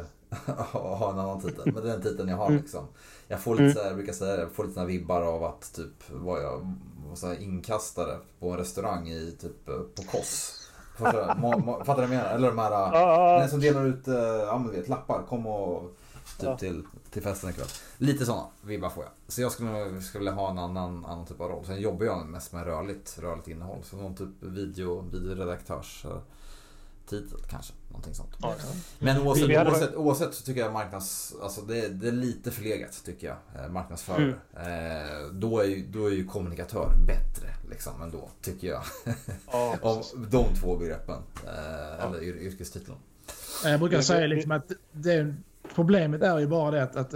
[0.72, 1.74] ha en annan titel.
[1.74, 2.62] Men det är den titeln jag har mm.
[2.62, 2.88] liksom.
[3.28, 3.78] Jag får lite mm.
[3.78, 6.78] här, jag brukar säga det, jag får lite vibbar av att typ var jag
[7.08, 10.59] var så inkastare på en restaurang i typ på Koss.
[11.00, 12.30] Fattar du vad jag menar?
[12.30, 15.24] Eller de här, uh, som delar ut uh, ja, vet, lappar.
[15.30, 15.98] Kom och
[16.40, 17.68] typ till, till festen ikväll.
[17.98, 19.12] Lite sådana vibbar får jag.
[19.28, 21.66] Så jag skulle, skulle vilja ha en annan, annan typ av roll.
[21.66, 23.84] Sen jobbar jag mest med rörligt, rörligt innehåll.
[23.84, 26.06] Så någon typ video, videoredaktörs
[27.10, 27.74] titel kanske.
[27.90, 28.30] Någonting sånt.
[28.42, 28.56] Ja,
[29.00, 31.36] Men oavsett, oavsett, oavsett, så tycker jag marknads...
[31.42, 33.64] Alltså det, det är lite förlegat tycker jag.
[33.64, 34.34] Eh, marknadsförare.
[34.56, 35.06] Mm.
[35.06, 38.30] Eh, då, är ju, då är ju kommunikatör bättre liksom ändå.
[38.42, 38.84] Tycker jag.
[39.52, 41.22] Ja, Om de två begreppen.
[41.46, 41.52] Eh,
[42.00, 42.08] ja.
[42.08, 42.98] Eller yrkestiteln.
[43.64, 45.36] Jag brukar säga liksom att det,
[45.76, 47.14] problemet är ju bara det att, att,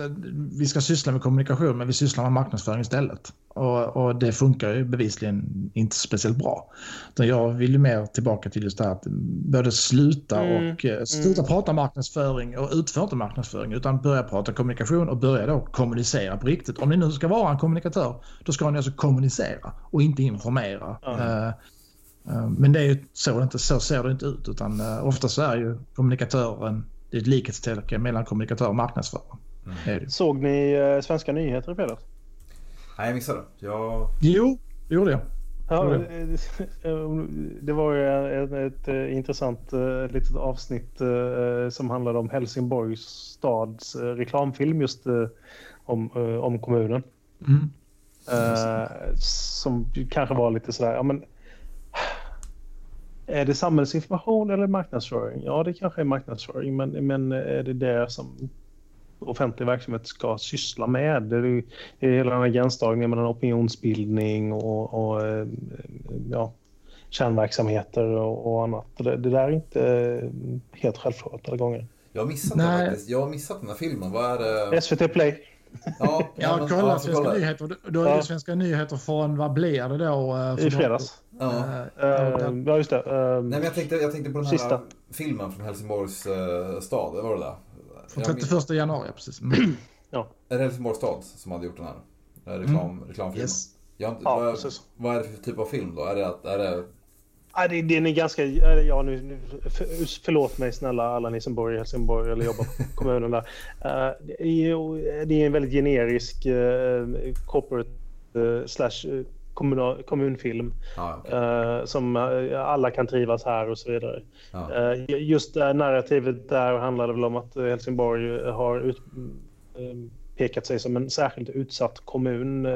[0.52, 3.34] vi ska syssla med kommunikation men vi sysslar med marknadsföring istället.
[3.48, 6.72] Och, och, det funkar ju bevisligen inte speciellt bra.
[7.10, 9.04] Utan jag vill ju mer tillbaka till just det här att
[9.52, 10.74] både sluta mm.
[10.74, 11.48] och eh, sluta mm.
[11.48, 16.48] prata marknadsföring och utföra inte marknadsföring utan börja prata kommunikation och börja då kommunicera på
[16.48, 16.78] riktigt.
[16.78, 20.98] Om ni nu ska vara en kommunikatör då ska ni alltså kommunicera och inte informera.
[21.06, 21.54] Mm.
[22.28, 25.38] Uh, men det är ju så, inte, så ser det inte ut utan uh, oftast
[25.38, 29.26] är ju kommunikatören det är ett likhetstecken mellan kommunikatör och marknadsförare.
[29.88, 30.10] Mm.
[30.10, 32.02] Såg ni svenska nyheter i fredags?
[32.98, 33.42] Nej, jag missade.
[33.60, 34.08] Jag...
[34.22, 35.20] Jo, det gjorde jag.
[35.70, 35.84] Ja,
[37.62, 38.08] det var ju
[38.44, 41.02] ett, ett, ett intressant uh, litet avsnitt
[41.70, 45.04] som handlade om Helsingborgs stads reklamfilm just
[45.86, 46.12] om,
[46.42, 47.04] om kommunen.
[47.48, 47.70] Mm.
[49.18, 51.24] som kanske var lite sådär, ja men
[53.28, 55.44] är det samhällsinformation eller marknadsföring?
[55.44, 58.50] Ja, det kanske är marknadsföring, men, men är det det som
[59.20, 61.24] offentlig verksamhet ska syssla med?
[61.24, 61.64] Det är,
[62.00, 65.22] det är hela den här gränsdragningen mellan opinionsbildning och, och
[66.32, 66.54] ja,
[67.10, 68.86] kärnverksamheter och, och annat.
[68.98, 70.30] Det, det, där är inte
[70.72, 71.88] helt självklart alla gånger.
[72.12, 72.88] Jag har missat Nej.
[72.88, 73.10] faktiskt.
[73.10, 74.12] Jag har missat den här filmen.
[74.12, 74.82] Vad är det?
[74.82, 75.53] SVT Play.
[76.00, 77.34] Ja, ja, men, kolla ja, Svenska kolla.
[77.34, 77.78] nyheter.
[77.88, 78.22] Då är det ja.
[78.22, 80.56] Svenska nyheter från, vad blir det då?
[80.60, 81.14] I fredags.
[81.40, 81.48] Ja,
[82.04, 83.04] uh, ja just det.
[83.04, 84.82] Uh, Nej, men jag, tänkte, jag tänkte på den här sista.
[85.12, 87.24] filmen från Helsingborgs uh, stad.
[87.24, 87.56] Var det där?
[88.08, 89.42] Från 31 januari, precis.
[89.42, 89.78] Mm.
[90.10, 90.28] ja.
[90.50, 93.08] Är det Helsingborgs stad som hade gjort den här reklam, mm.
[93.08, 93.42] reklamfilmen?
[93.42, 93.68] Yes.
[93.98, 96.06] Jag, ja, vad, vad är det för typ av film då?
[96.06, 96.84] Är det, är det
[97.56, 98.46] Ja, det, den är ganska...
[98.46, 99.38] Ja, nu, nu,
[99.70, 99.86] för,
[100.24, 103.40] förlåt mig snälla alla ni som bor i Helsingborg eller jobbar på kommunen där.
[103.40, 107.08] Uh, det, är, det är en väldigt generisk uh,
[107.46, 107.90] corporate
[108.36, 109.24] uh, slash
[109.54, 110.74] kommunal, kommunfilm.
[110.98, 111.88] Ah, okay.
[111.88, 112.16] som
[112.56, 114.22] alla kan trivas här och så vidare.
[114.52, 114.94] Ah.
[115.08, 118.98] just det narrativet där handlade väl om att Helsingborg har ut,
[120.38, 122.68] pekat sig som en särskilt utsatt kommun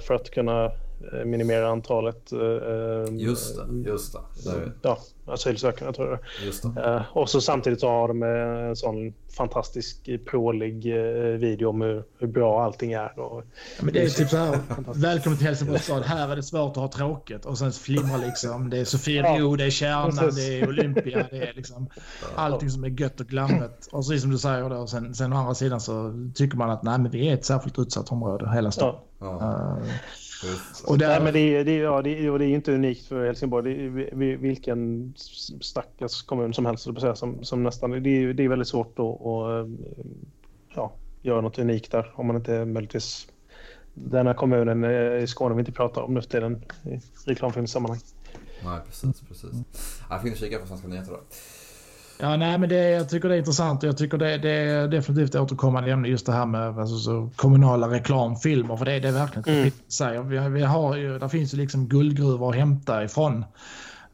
[0.00, 0.70] för att kunna
[1.24, 2.32] minimera antalet.
[2.32, 4.12] Eh, just det, just
[4.44, 4.72] det.
[4.82, 6.18] Ja, asylsökande tror jag.
[6.46, 6.82] Just det.
[6.82, 10.84] Eh, och så samtidigt så har de en sån fantastisk prålig
[11.38, 13.18] video om hur, hur bra allting är.
[13.18, 13.42] Och,
[13.78, 14.58] ja, men det är typ så här,
[14.94, 18.70] välkommen till Helsingborgs stad, här är det svårt att ha tråkigt och sen flimrar liksom,
[18.70, 21.88] det är Sofiero, ja, det är Kärnan, det är Olympia, det är liksom
[22.34, 23.88] allting som är gött och glammet.
[23.92, 26.82] Och så som du säger då, sen, sen å andra sidan så tycker man att
[26.82, 28.94] nej men vi är ett särskilt utsatt område, hela stan.
[29.18, 29.26] Ja.
[29.26, 29.88] Uh,
[30.86, 31.08] och där...
[31.08, 33.90] Nej, men det, är, det, ja, det, är, det är inte unikt för Helsingborg.
[33.90, 35.14] Det är vilken
[35.60, 37.90] stackars kommun som helst som, som nästan...
[37.90, 39.68] Det är, det är väldigt svårt att, att
[40.74, 43.26] ja, göra något unikt där om man inte möjligtvis...
[43.94, 44.84] Den här kommunen
[45.22, 48.00] i Skåne vi inte pratar om nu för tiden i reklamfilmssammanhang.
[48.64, 49.20] Nej, precis.
[49.20, 49.50] precis.
[50.10, 51.20] Jag får kika på Svenska nyheter då.
[52.20, 54.88] Ja, nej, men det, jag tycker det är intressant och jag tycker det, det är
[54.88, 58.76] definitivt återkommande ämne just det här med alltså, så, kommunala reklamfilmer.
[58.76, 59.70] För det, det är verkligen mm.
[59.88, 60.22] säger.
[60.22, 63.44] Vi, vi har ju, där finns ju liksom guldgruvor att hämta ifrån.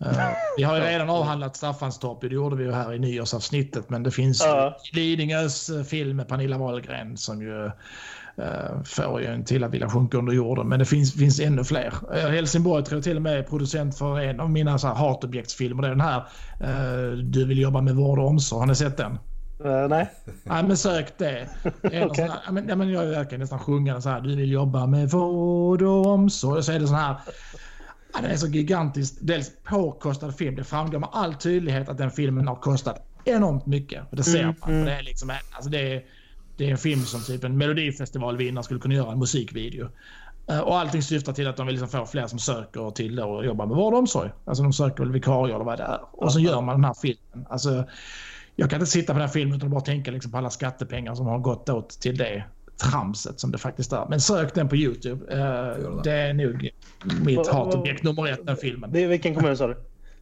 [0.02, 3.90] Uh, vi har ju redan avhandlat Staffanstorp, det gjorde vi ju här i nyårsavsnittet.
[3.90, 4.72] Men det finns uh.
[4.92, 7.70] Lidingös eh, film med Pernilla Wahlgren som ju
[8.84, 10.68] får ju en till att vilja sjunka under jorden.
[10.68, 11.94] Men det finns, finns ännu fler.
[12.14, 14.94] Uh, Helsingborg tror jag till och med är producent för en av mina så här,
[14.94, 15.82] hatobjektsfilmer.
[15.82, 16.18] Det är den här
[16.60, 18.60] uh, Du vill jobba med vård och omsorg.
[18.60, 19.18] Har ni sett den?
[19.64, 20.10] Uh, nej.
[20.44, 21.48] Nej, men sök det.
[21.82, 22.28] det okay.
[22.28, 24.20] här, men, ja, men jag verkar nästan sjunga så här.
[24.20, 26.62] Du vill jobba med vård och omsorg.
[26.62, 27.16] Så är det sån här.
[28.12, 29.14] Ja, den är så gigantisk.
[29.20, 30.56] Dels påkostad film.
[30.56, 34.02] Det framgår med all tydlighet att den filmen har kostat enormt mycket.
[34.10, 34.70] Och det ser mm, man.
[34.70, 34.84] Mm.
[34.84, 36.02] Det, är liksom, alltså det, är,
[36.56, 39.88] det är en film som typ en melodifestivalvinnare skulle kunna göra en musikvideo.
[40.50, 43.46] Uh, och allting syftar till att de vill liksom få fler som söker till att
[43.46, 44.30] jobba med vård och omsorg.
[44.44, 46.00] Alltså de söker väl vikarier eller vad det är.
[46.12, 47.46] Och så gör man den här filmen.
[47.48, 47.84] Alltså,
[48.56, 51.14] jag kan inte sitta på den här filmen utan bara tänka liksom på alla skattepengar
[51.14, 52.44] som har gått åt till det
[52.76, 54.06] tramset som det faktiskt är.
[54.06, 55.24] Men sök den på Youtube.
[55.34, 56.70] Uh, det är nog
[57.24, 58.92] mitt hatobjekt nummer ett, den filmen.
[58.92, 59.76] Det är vilken kommun sa du?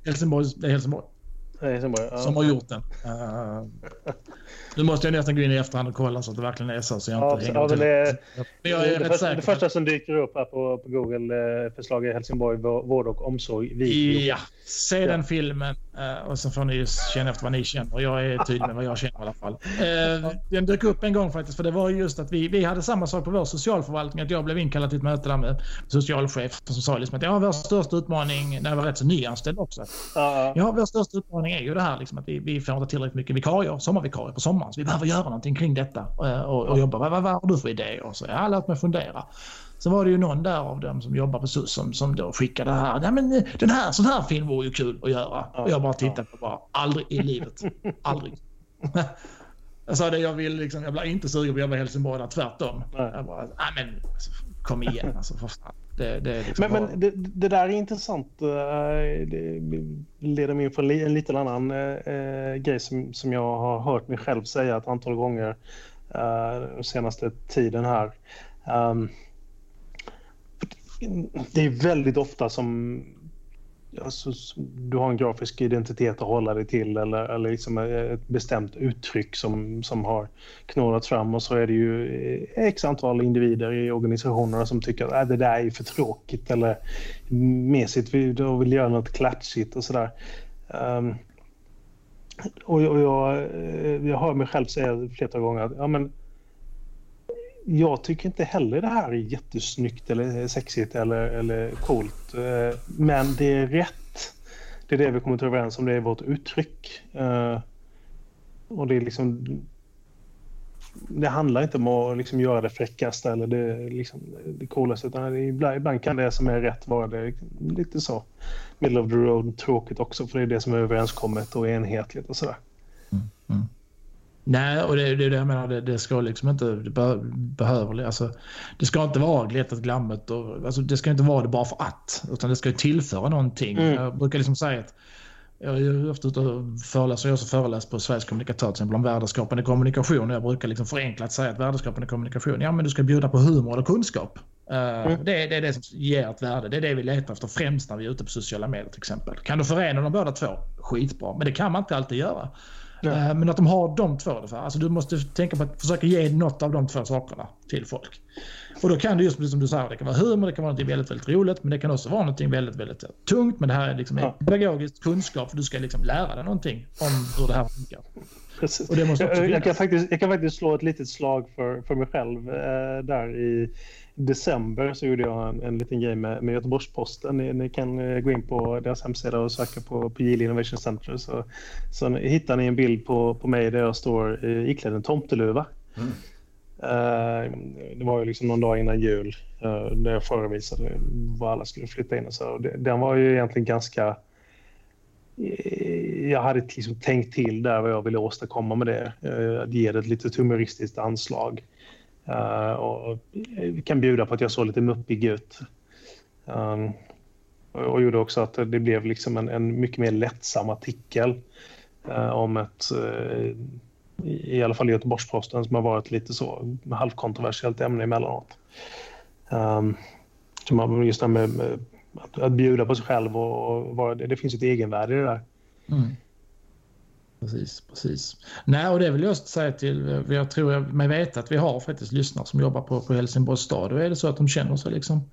[0.04, 0.46] Helsingborg.
[0.56, 1.04] Det är Helsingborg.
[1.60, 2.18] Helsingborg ja.
[2.18, 2.80] Som har gjort den.
[2.80, 3.66] Uh,
[4.76, 6.80] nu måste jag nästan gå in i efterhand och kolla så att det verkligen är
[6.80, 7.00] så.
[7.00, 8.16] så jag inte ja, ja, det,
[8.62, 9.36] men jag är det, säker.
[9.36, 13.26] det första som dyker upp här på, på Google eh, förslag är Helsingborg vård och
[13.26, 13.74] omsorg.
[13.74, 14.20] Video.
[14.20, 14.36] Ja,
[14.66, 15.06] se ja.
[15.06, 18.00] den filmen uh, och så får ni känna efter vad ni känner.
[18.00, 19.52] Jag är tydlig med vad jag känner i alla fall.
[19.52, 22.82] Uh, den dök upp en gång faktiskt för det var just att vi, vi hade
[22.82, 24.24] samma sak på vår socialförvaltning.
[24.24, 27.38] Att jag blev inkallad till ett möte där med socialchef som sa liksom att ja,
[27.38, 29.80] vår största utmaning när jag var rätt så nyanställd också.
[29.80, 29.86] Uh.
[30.54, 33.14] Ja, vår största utmaning är ju det här liksom, att vi, vi får inte tillräckligt
[33.14, 34.72] mycket vikarier, sommarvikarier på sommaren sommaren.
[34.72, 36.98] Så vi behöver göra någonting kring detta eh, och, och jobba.
[36.98, 38.02] Vad, vad, vad har du för idéer?
[38.02, 39.24] Och så jag har lärt mig fundera.
[39.84, 42.32] Så var det ju någon där av dem som jobbar på SUS som, som då
[42.32, 43.00] skickade det här.
[43.00, 45.44] Nej, men eh, den här, sån här film vore ju kul att göra.
[45.44, 47.62] Och jag bara tittade på bara, aldrig i livet.
[48.02, 48.34] Aldrig.
[49.86, 52.18] jag sa det, jag vill liksom, jag blir inte sugen på att jobba i Helsingborg
[52.18, 52.82] där, tvärtom.
[52.92, 53.10] Nej.
[53.14, 54.00] Jag bara, nej men
[54.62, 55.74] kom igen alltså för fan.
[55.96, 58.42] Det, det liksom men, men det, det, där är intressant.
[58.42, 59.60] Eh, det
[60.18, 64.18] leder mig in på en liten annan äh, grej som, som jag har hört mig
[64.18, 65.56] själv säga ett antal gånger
[66.74, 68.10] den senaste tiden här.
[68.90, 69.08] Um,
[71.52, 73.00] det är väldigt ofta som
[74.02, 74.32] alltså,
[74.76, 79.36] du har en grafisk identitet att hålla dig till eller, eller liksom ett bestämt uttryck
[79.36, 80.28] som, som har
[80.66, 82.08] knålat fram och så är det ju
[82.56, 86.50] eh, x antal individer i organisationerna som tycker att äh, det där är för tråkigt
[86.50, 86.78] eller
[87.68, 90.10] mesigt, vi vill, vill göra något klatschigt och sådär.
[90.68, 91.14] Um,
[92.64, 96.12] och, och jag, eh, jag hör mig själv säga flera gånger att ja, men,
[97.64, 102.34] jag tycker inte heller det här är jättesnyggt eller sexigt eller, eller coolt.
[102.34, 104.34] Eh, men det är rätt.
[104.88, 105.84] Det är det vi kommer till överens om.
[105.84, 107.02] Det är vårt uttryck.
[107.12, 107.60] Eh,
[108.68, 109.46] och det är liksom...
[111.08, 115.06] Det handlar inte om att liksom göra det fräckaste eller det, liksom, det coolaste.
[115.06, 118.22] Utan ibland, ibland kan det som är rätt vara det lite så
[118.78, 120.26] middle of the road tråkigt också.
[120.26, 122.56] För det är det som är överenskommet och enhetligt och sådär.
[123.12, 123.62] Mm, mm.
[124.44, 125.68] Nej, och det, är det jag menar.
[125.68, 128.30] Det, det ska liksom inte det be, behöver, alltså,
[128.78, 131.82] Det ska inte vara glättat glammet och alltså, det ska inte vara det bara för
[131.82, 132.24] att.
[132.32, 133.78] Utan det ska tillföra någonting.
[133.78, 133.94] Mm.
[133.94, 134.94] Jag brukar liksom säga att
[135.58, 137.28] jag är ofta ute och föreläser.
[137.28, 140.30] Jag har också föreläst på Sveriges kommunikatör till exempel om värdeskapande kommunikation.
[140.30, 143.78] Jag brukar liksom förenklat säga att värdeskapande kommunikation, ja men du ska bjuda på humor
[143.78, 144.38] och kunskap.
[144.70, 145.24] Uh, mm.
[145.24, 146.68] det, det, är det som ger ett värde.
[146.68, 149.00] Det är det vi letar efter främst när vi är ute på sociala medier till
[149.00, 149.36] exempel.
[149.36, 150.46] Kan du förena de båda två?
[150.76, 151.38] Skitbra.
[151.38, 152.48] Men det kan man inte alltid göra.
[153.04, 153.28] Ja.
[153.28, 154.30] Eh, men att de har de två.
[154.52, 158.20] Alltså du måste tänka på att försöka ge något av de två sakerna till folk.
[158.82, 160.72] Och då kan det just som du säger, det kan vara humor, det kan vara
[160.72, 163.60] något väldigt, väldigt roligt, men det kan också vara något väldigt, väldigt tungt.
[163.60, 164.36] Men det här är liksom ja.
[164.38, 168.00] pedagogiskt kunskap, för du ska liksom lära dig någonting om hur det här funkar.
[168.60, 168.90] Precis.
[168.90, 171.82] Och det måste jag, jag, kan faktiskt, jag kan faktiskt slå ett litet slag för,
[171.82, 173.70] för mig själv eh, där i
[174.14, 177.36] december så gjorde jag en, en liten grej med, med Göteborgs-Posten.
[177.36, 180.78] Ni, ni, kan eh, gå in på deras hemsida och söka på, på Geely Innovation
[180.78, 181.16] Center.
[181.16, 181.44] Så,
[181.92, 185.66] så hittar ni en bild på, på mig där jag står uh, iklädd en tomteluva.
[185.96, 186.08] Mm.
[186.82, 187.52] Uh,
[187.96, 190.92] det var ju liksom någon dag innan jul uh, där jag förevisade
[191.38, 192.26] var alla skulle flytta in.
[192.26, 192.58] Och så.
[192.58, 194.16] Det, den var ju egentligen ganska...
[196.22, 199.12] Jag hade liksom tänkt till där vad jag ville åstadkomma med det.
[199.62, 201.62] Att ge det ett lite humoristiskt anslag.
[202.28, 203.18] Uh, och
[203.84, 205.60] kan bjuda på att jag såg lite muppig ut.
[206.44, 206.92] Um,
[207.72, 211.40] och, gjorde också att det blev liksom en, en mycket mer lättsam artikel
[212.08, 213.56] uh, om ett, uh,
[214.24, 218.58] i alla fall Göteborgs-Posten, som har varit lite så halvkontroversiellt ämne emellanåt.
[219.50, 219.96] Um,
[221.04, 221.78] just det här med, med
[222.14, 225.16] att, att, bjuda på sig själv och, och vara, det, det finns ett egenvärde i
[225.16, 225.40] det där.
[225.88, 226.16] Mm.
[227.44, 228.36] Precis, precis.
[228.64, 231.80] Nej, och det vill jag säga till, jag tror jag mig veta att vi har
[231.80, 234.76] faktiskt lyssnare som jobbar på, på Helsingborgs stad och är det så att de känner
[234.76, 235.30] sig liksom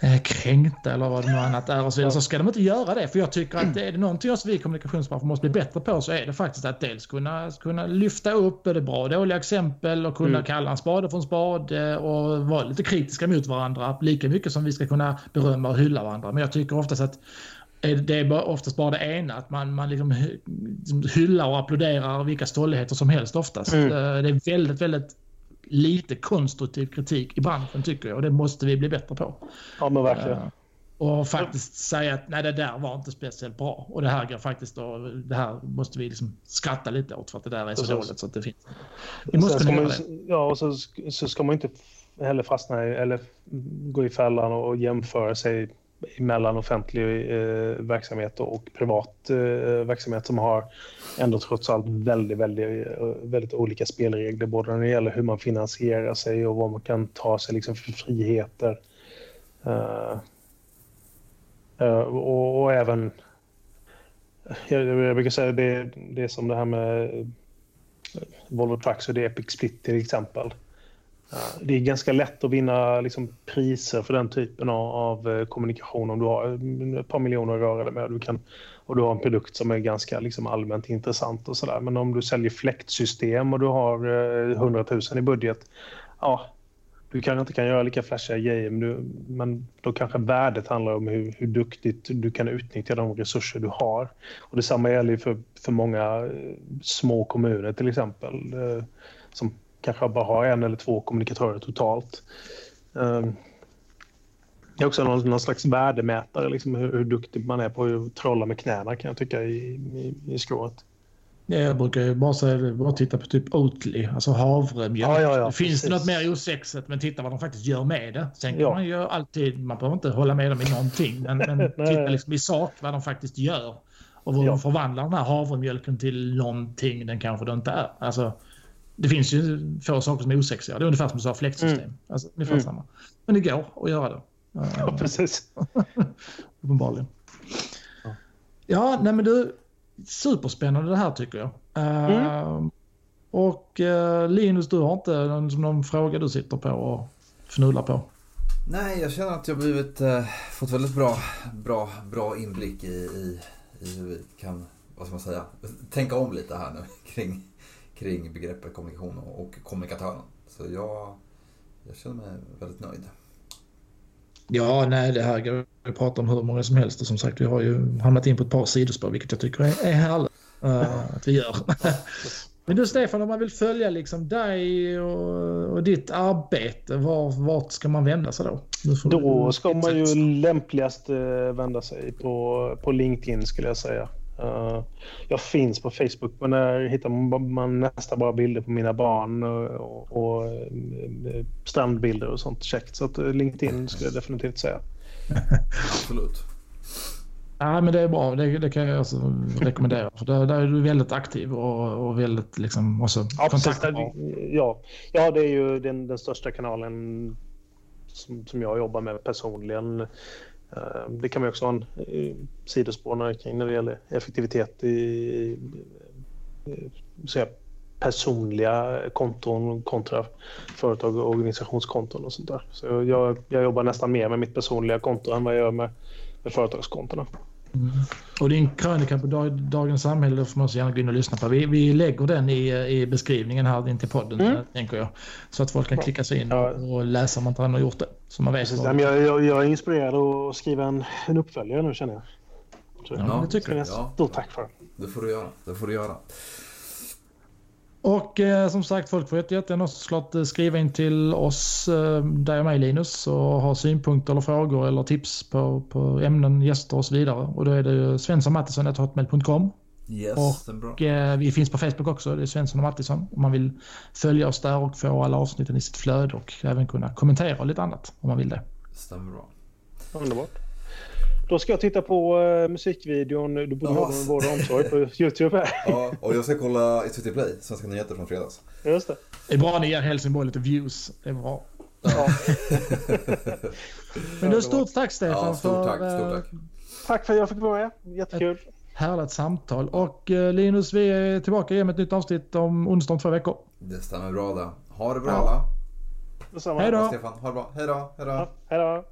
[0.00, 2.94] eh, kränkta eller vad det nu annat är och så, så ska de inte göra
[2.94, 3.08] det.
[3.08, 6.00] För jag tycker att det är det någonting som vi kommunikationsbranschen måste bli bättre på
[6.00, 10.06] så är det faktiskt att dels kunna, kunna lyfta upp det bra och dåliga exempel
[10.06, 10.44] och kunna mm.
[10.44, 14.64] kalla en spade för en spade och vara lite kritiska mot varandra lika mycket som
[14.64, 16.32] vi ska kunna berömma och hylla varandra.
[16.32, 17.18] Men jag tycker oftast att
[17.80, 20.14] det är oftast bara det ena, att man, man liksom
[21.14, 23.72] hyllar och applåderar vilka stolligheter som helst oftast.
[23.72, 23.92] Mm.
[23.92, 25.16] Eh, det är väldigt, väldigt
[25.62, 29.34] lite konstruktiv kritik i branschen tycker jag och det måste vi bli bättre på.
[29.80, 30.38] Ja men verkligen.
[30.38, 30.48] Uh,
[30.98, 34.38] och faktiskt säga att nej det där var inte speciellt bra och det här går
[34.38, 37.74] faktiskt då, det här måste vi liksom skratta lite åt för att det där är
[37.74, 38.66] så, så dåligt så att det finns.
[39.24, 40.18] Vi måste kunna göra det.
[40.26, 40.72] Ja och så,
[41.10, 41.68] så ska man inte
[42.20, 43.20] heller fastna i, eller
[43.92, 45.68] gå i fällan och jämföra sig
[46.18, 49.36] mellan offentlig eh, verksamhet och privat eh,
[49.86, 50.64] verksamhet som har
[51.18, 55.38] ändå trots allt väldigt, väldigt, eh, väldigt olika spelregler både när det gäller hur man
[55.38, 58.78] finansierar sig och vad man kan ta sig liksom för friheter.
[59.66, 60.18] Uh,
[61.80, 63.10] uh, och, och, även,
[64.68, 67.32] jag, jag brukar säga det, det är som det här med
[68.48, 70.54] Volvo Trucks och det Epic Split till exempel.
[71.60, 76.10] Det är ganska lätt att vinna liksom, priser för den typen av, av, eh, kommunikation
[76.10, 78.40] om du har mm, ett par miljoner att röra dig med du kan,
[78.86, 81.80] och du har en produkt som är ganska liksom, allmänt intressant och sådär.
[81.80, 84.06] Men om du säljer fläktsystem och du har
[84.50, 85.70] eh, 100 000 i budget,
[86.20, 86.46] ja,
[87.10, 90.94] du kanske inte kan göra lika flashiga grejer, men, du, men då kanske värdet handlar
[90.94, 94.08] om hur, hur duktigt du kan utnyttja de resurser du har.
[94.40, 98.84] Och detsamma gäller för, för många eh, små kommuner till exempel, eh,
[99.32, 102.22] som kanske bara har en eller två kommunikatörer totalt.
[102.94, 103.32] Ehm,
[104.76, 108.14] det är också någon, någon slags värdemätare, liksom hur, hur, duktig man är på att
[108.14, 110.84] trolla med knäna kan jag tycka i, i, i skrået.
[111.46, 115.10] Jag brukar ju bara, säga, bara titta på typ Oatly, alltså havremjölk.
[115.10, 115.82] Ja, ja, ja, Finns precis.
[115.82, 118.26] det något mer osexigt, men titta vad de faktiskt gör med det.
[118.34, 121.58] Sen kan man ju alltid, man behöver inte hålla med dem i någonting, men, men
[121.88, 123.74] titta liksom i sak vad de faktiskt gör.
[124.14, 127.90] Och hur de förvandlar den här havremjölken till någonting den kanske det inte är.
[127.98, 128.32] Alltså,
[129.00, 130.78] det finns ju få saker som är osexiga.
[130.78, 131.78] Det är ungefär som du sa, fläktsystem.
[131.78, 131.98] Mm.
[132.08, 132.64] Alltså, ungefär mm.
[132.64, 132.84] samma.
[133.26, 134.20] Men det går att göra det.
[134.76, 135.42] Ja, precis.
[136.60, 137.06] Uppenbarligen.
[138.66, 139.56] Ja, nej men du,
[140.06, 141.50] superspännande det här tycker jag.
[141.74, 142.70] Mm.
[143.30, 147.08] och uh, Linus, du har inte någon, någon fråga du sitter på och
[147.48, 148.02] fnular på?
[148.70, 151.16] Nej, jag känner att jag blivit, uh, fått väldigt bra,
[151.52, 153.40] bra, bra inblick i, i,
[153.80, 155.44] i hur vi kan, vad ska man säga,
[155.90, 156.80] tänka om lite här nu
[157.14, 157.47] kring,
[157.98, 160.22] kring begreppet kommunikation och kommunikatören.
[160.48, 161.18] Så jag,
[161.86, 163.00] jag känner mig väldigt nöjd.
[164.48, 167.40] Ja, nej, det här går att prata om hur många som helst och som sagt,
[167.40, 170.32] vi har ju hamnat in på ett par sidospår, vilket jag tycker är, är härligt
[170.64, 171.56] uh, att vi gör.
[172.66, 177.72] Men du Stefan, om man vill följa liksom dig och, och ditt arbete, var, vart
[177.72, 178.60] ska man vända sig då?
[179.04, 181.16] Då ska man ju lämpligast eh,
[181.52, 184.08] vända sig på, på LinkedIn skulle jag säga.
[184.42, 184.82] Uh,
[185.28, 187.08] jag finns på Facebook men där hittar
[187.38, 192.96] man nästan bara bilder på mina barn och, och, och uh, strandbilder och sånt käckt.
[192.96, 194.80] Så att LinkedIn skulle jag definitivt säga.
[195.90, 196.44] Absolut.
[197.58, 198.34] Ja, men det är bra.
[198.34, 200.10] Det, det kan jag alltså rekommendera.
[200.16, 204.12] För där, där är du väldigt aktiv och, och väldigt liksom också ja, kontaktbar.
[204.52, 204.80] Ja.
[205.12, 207.36] ja, det är ju den, den största kanalen
[208.06, 210.06] som, som jag jobbar med personligen.
[210.76, 215.58] Eh, det kan man också ha en eh, sidospår kring när det gäller effektivitet i,
[216.66, 217.46] eh, säga,
[218.00, 220.26] personliga konton kontra
[220.76, 222.62] företag och organisationskonton och sånt där.
[222.70, 225.90] Så jag, jag jobbar nästan mer med mitt personliga konto än vad jag gör med,
[226.42, 227.26] med företagskontona.
[227.74, 227.90] Mm.
[228.40, 231.36] Och din krönika på dag, Dagens Samhälle får man så gärna gå in och lyssna
[231.36, 231.48] på.
[231.48, 234.64] Vi, vi lägger den i, i beskrivningen här in till podden, mm.
[234.72, 235.08] tänker jag.
[235.50, 236.70] Så att folk kan klicka sig in ja.
[236.70, 238.08] och läsa om man inte redan har gjort det.
[238.28, 242.12] Så man vet jag, jag, jag, är inspirerad att skriva en, en uppföljare nu känner
[242.14, 242.22] jag.
[243.08, 243.86] Så, ja, det tycker jag.
[243.86, 244.68] Stort tack för det.
[244.96, 245.48] Det får du göra.
[245.64, 246.16] Det får du göra.
[248.02, 252.58] Och eh, som sagt, folk får jättegärna såklart eh, skriva in till oss, eh, där
[252.58, 257.04] och mig Linus, och ha synpunkter eller frågor eller tips på, på ämnen, gäster och
[257.04, 257.46] så vidare.
[257.54, 259.72] Och då är det svenssonmattisson.hotmail.com.
[260.10, 263.26] Yes, och eh, vi finns på Facebook också, det är Svensson och Mattisson.
[263.32, 263.70] Om man vill
[264.14, 267.82] följa oss där och få alla avsnitten i sitt flöde och även kunna kommentera lite
[267.82, 268.62] annat om man vill det.
[268.92, 269.48] Stämmer bra.
[270.12, 270.67] Underbart.
[271.48, 274.96] Då ska jag titta på uh, musikvideon Du borde ha en vård och omsorg på
[275.22, 275.68] YouTube här.
[275.86, 278.60] Ja, och jag ska kolla i SVT Play, Svenska nyheter från fredags.
[278.84, 279.16] Just det.
[279.48, 281.12] Det är bra ni ger Helsingborg lite views.
[281.22, 281.64] Det är bra.
[282.02, 282.28] Ja.
[284.40, 285.46] Men du, stort tack Stefan.
[285.46, 285.98] Ja, stort tack.
[285.98, 286.60] För, stort tack.
[287.06, 288.16] tack för att jag fick vara med.
[288.16, 288.56] Jättekul.
[288.56, 289.88] Ett härligt samtal.
[289.88, 293.30] Och uh, Linus, vi är tillbaka igen med ett nytt avsnitt om onsdag om två
[293.30, 293.56] veckor.
[293.78, 294.94] Det stämmer bra det.
[294.94, 295.36] Ha det bra ja.
[295.36, 295.60] alla.
[296.50, 296.80] Detsamma.
[296.80, 297.08] Hej då.
[297.08, 297.70] Stefan, ha det bra.
[297.74, 298.12] Hej då.
[298.16, 298.32] Hej då.
[298.32, 299.04] Ja, hej då.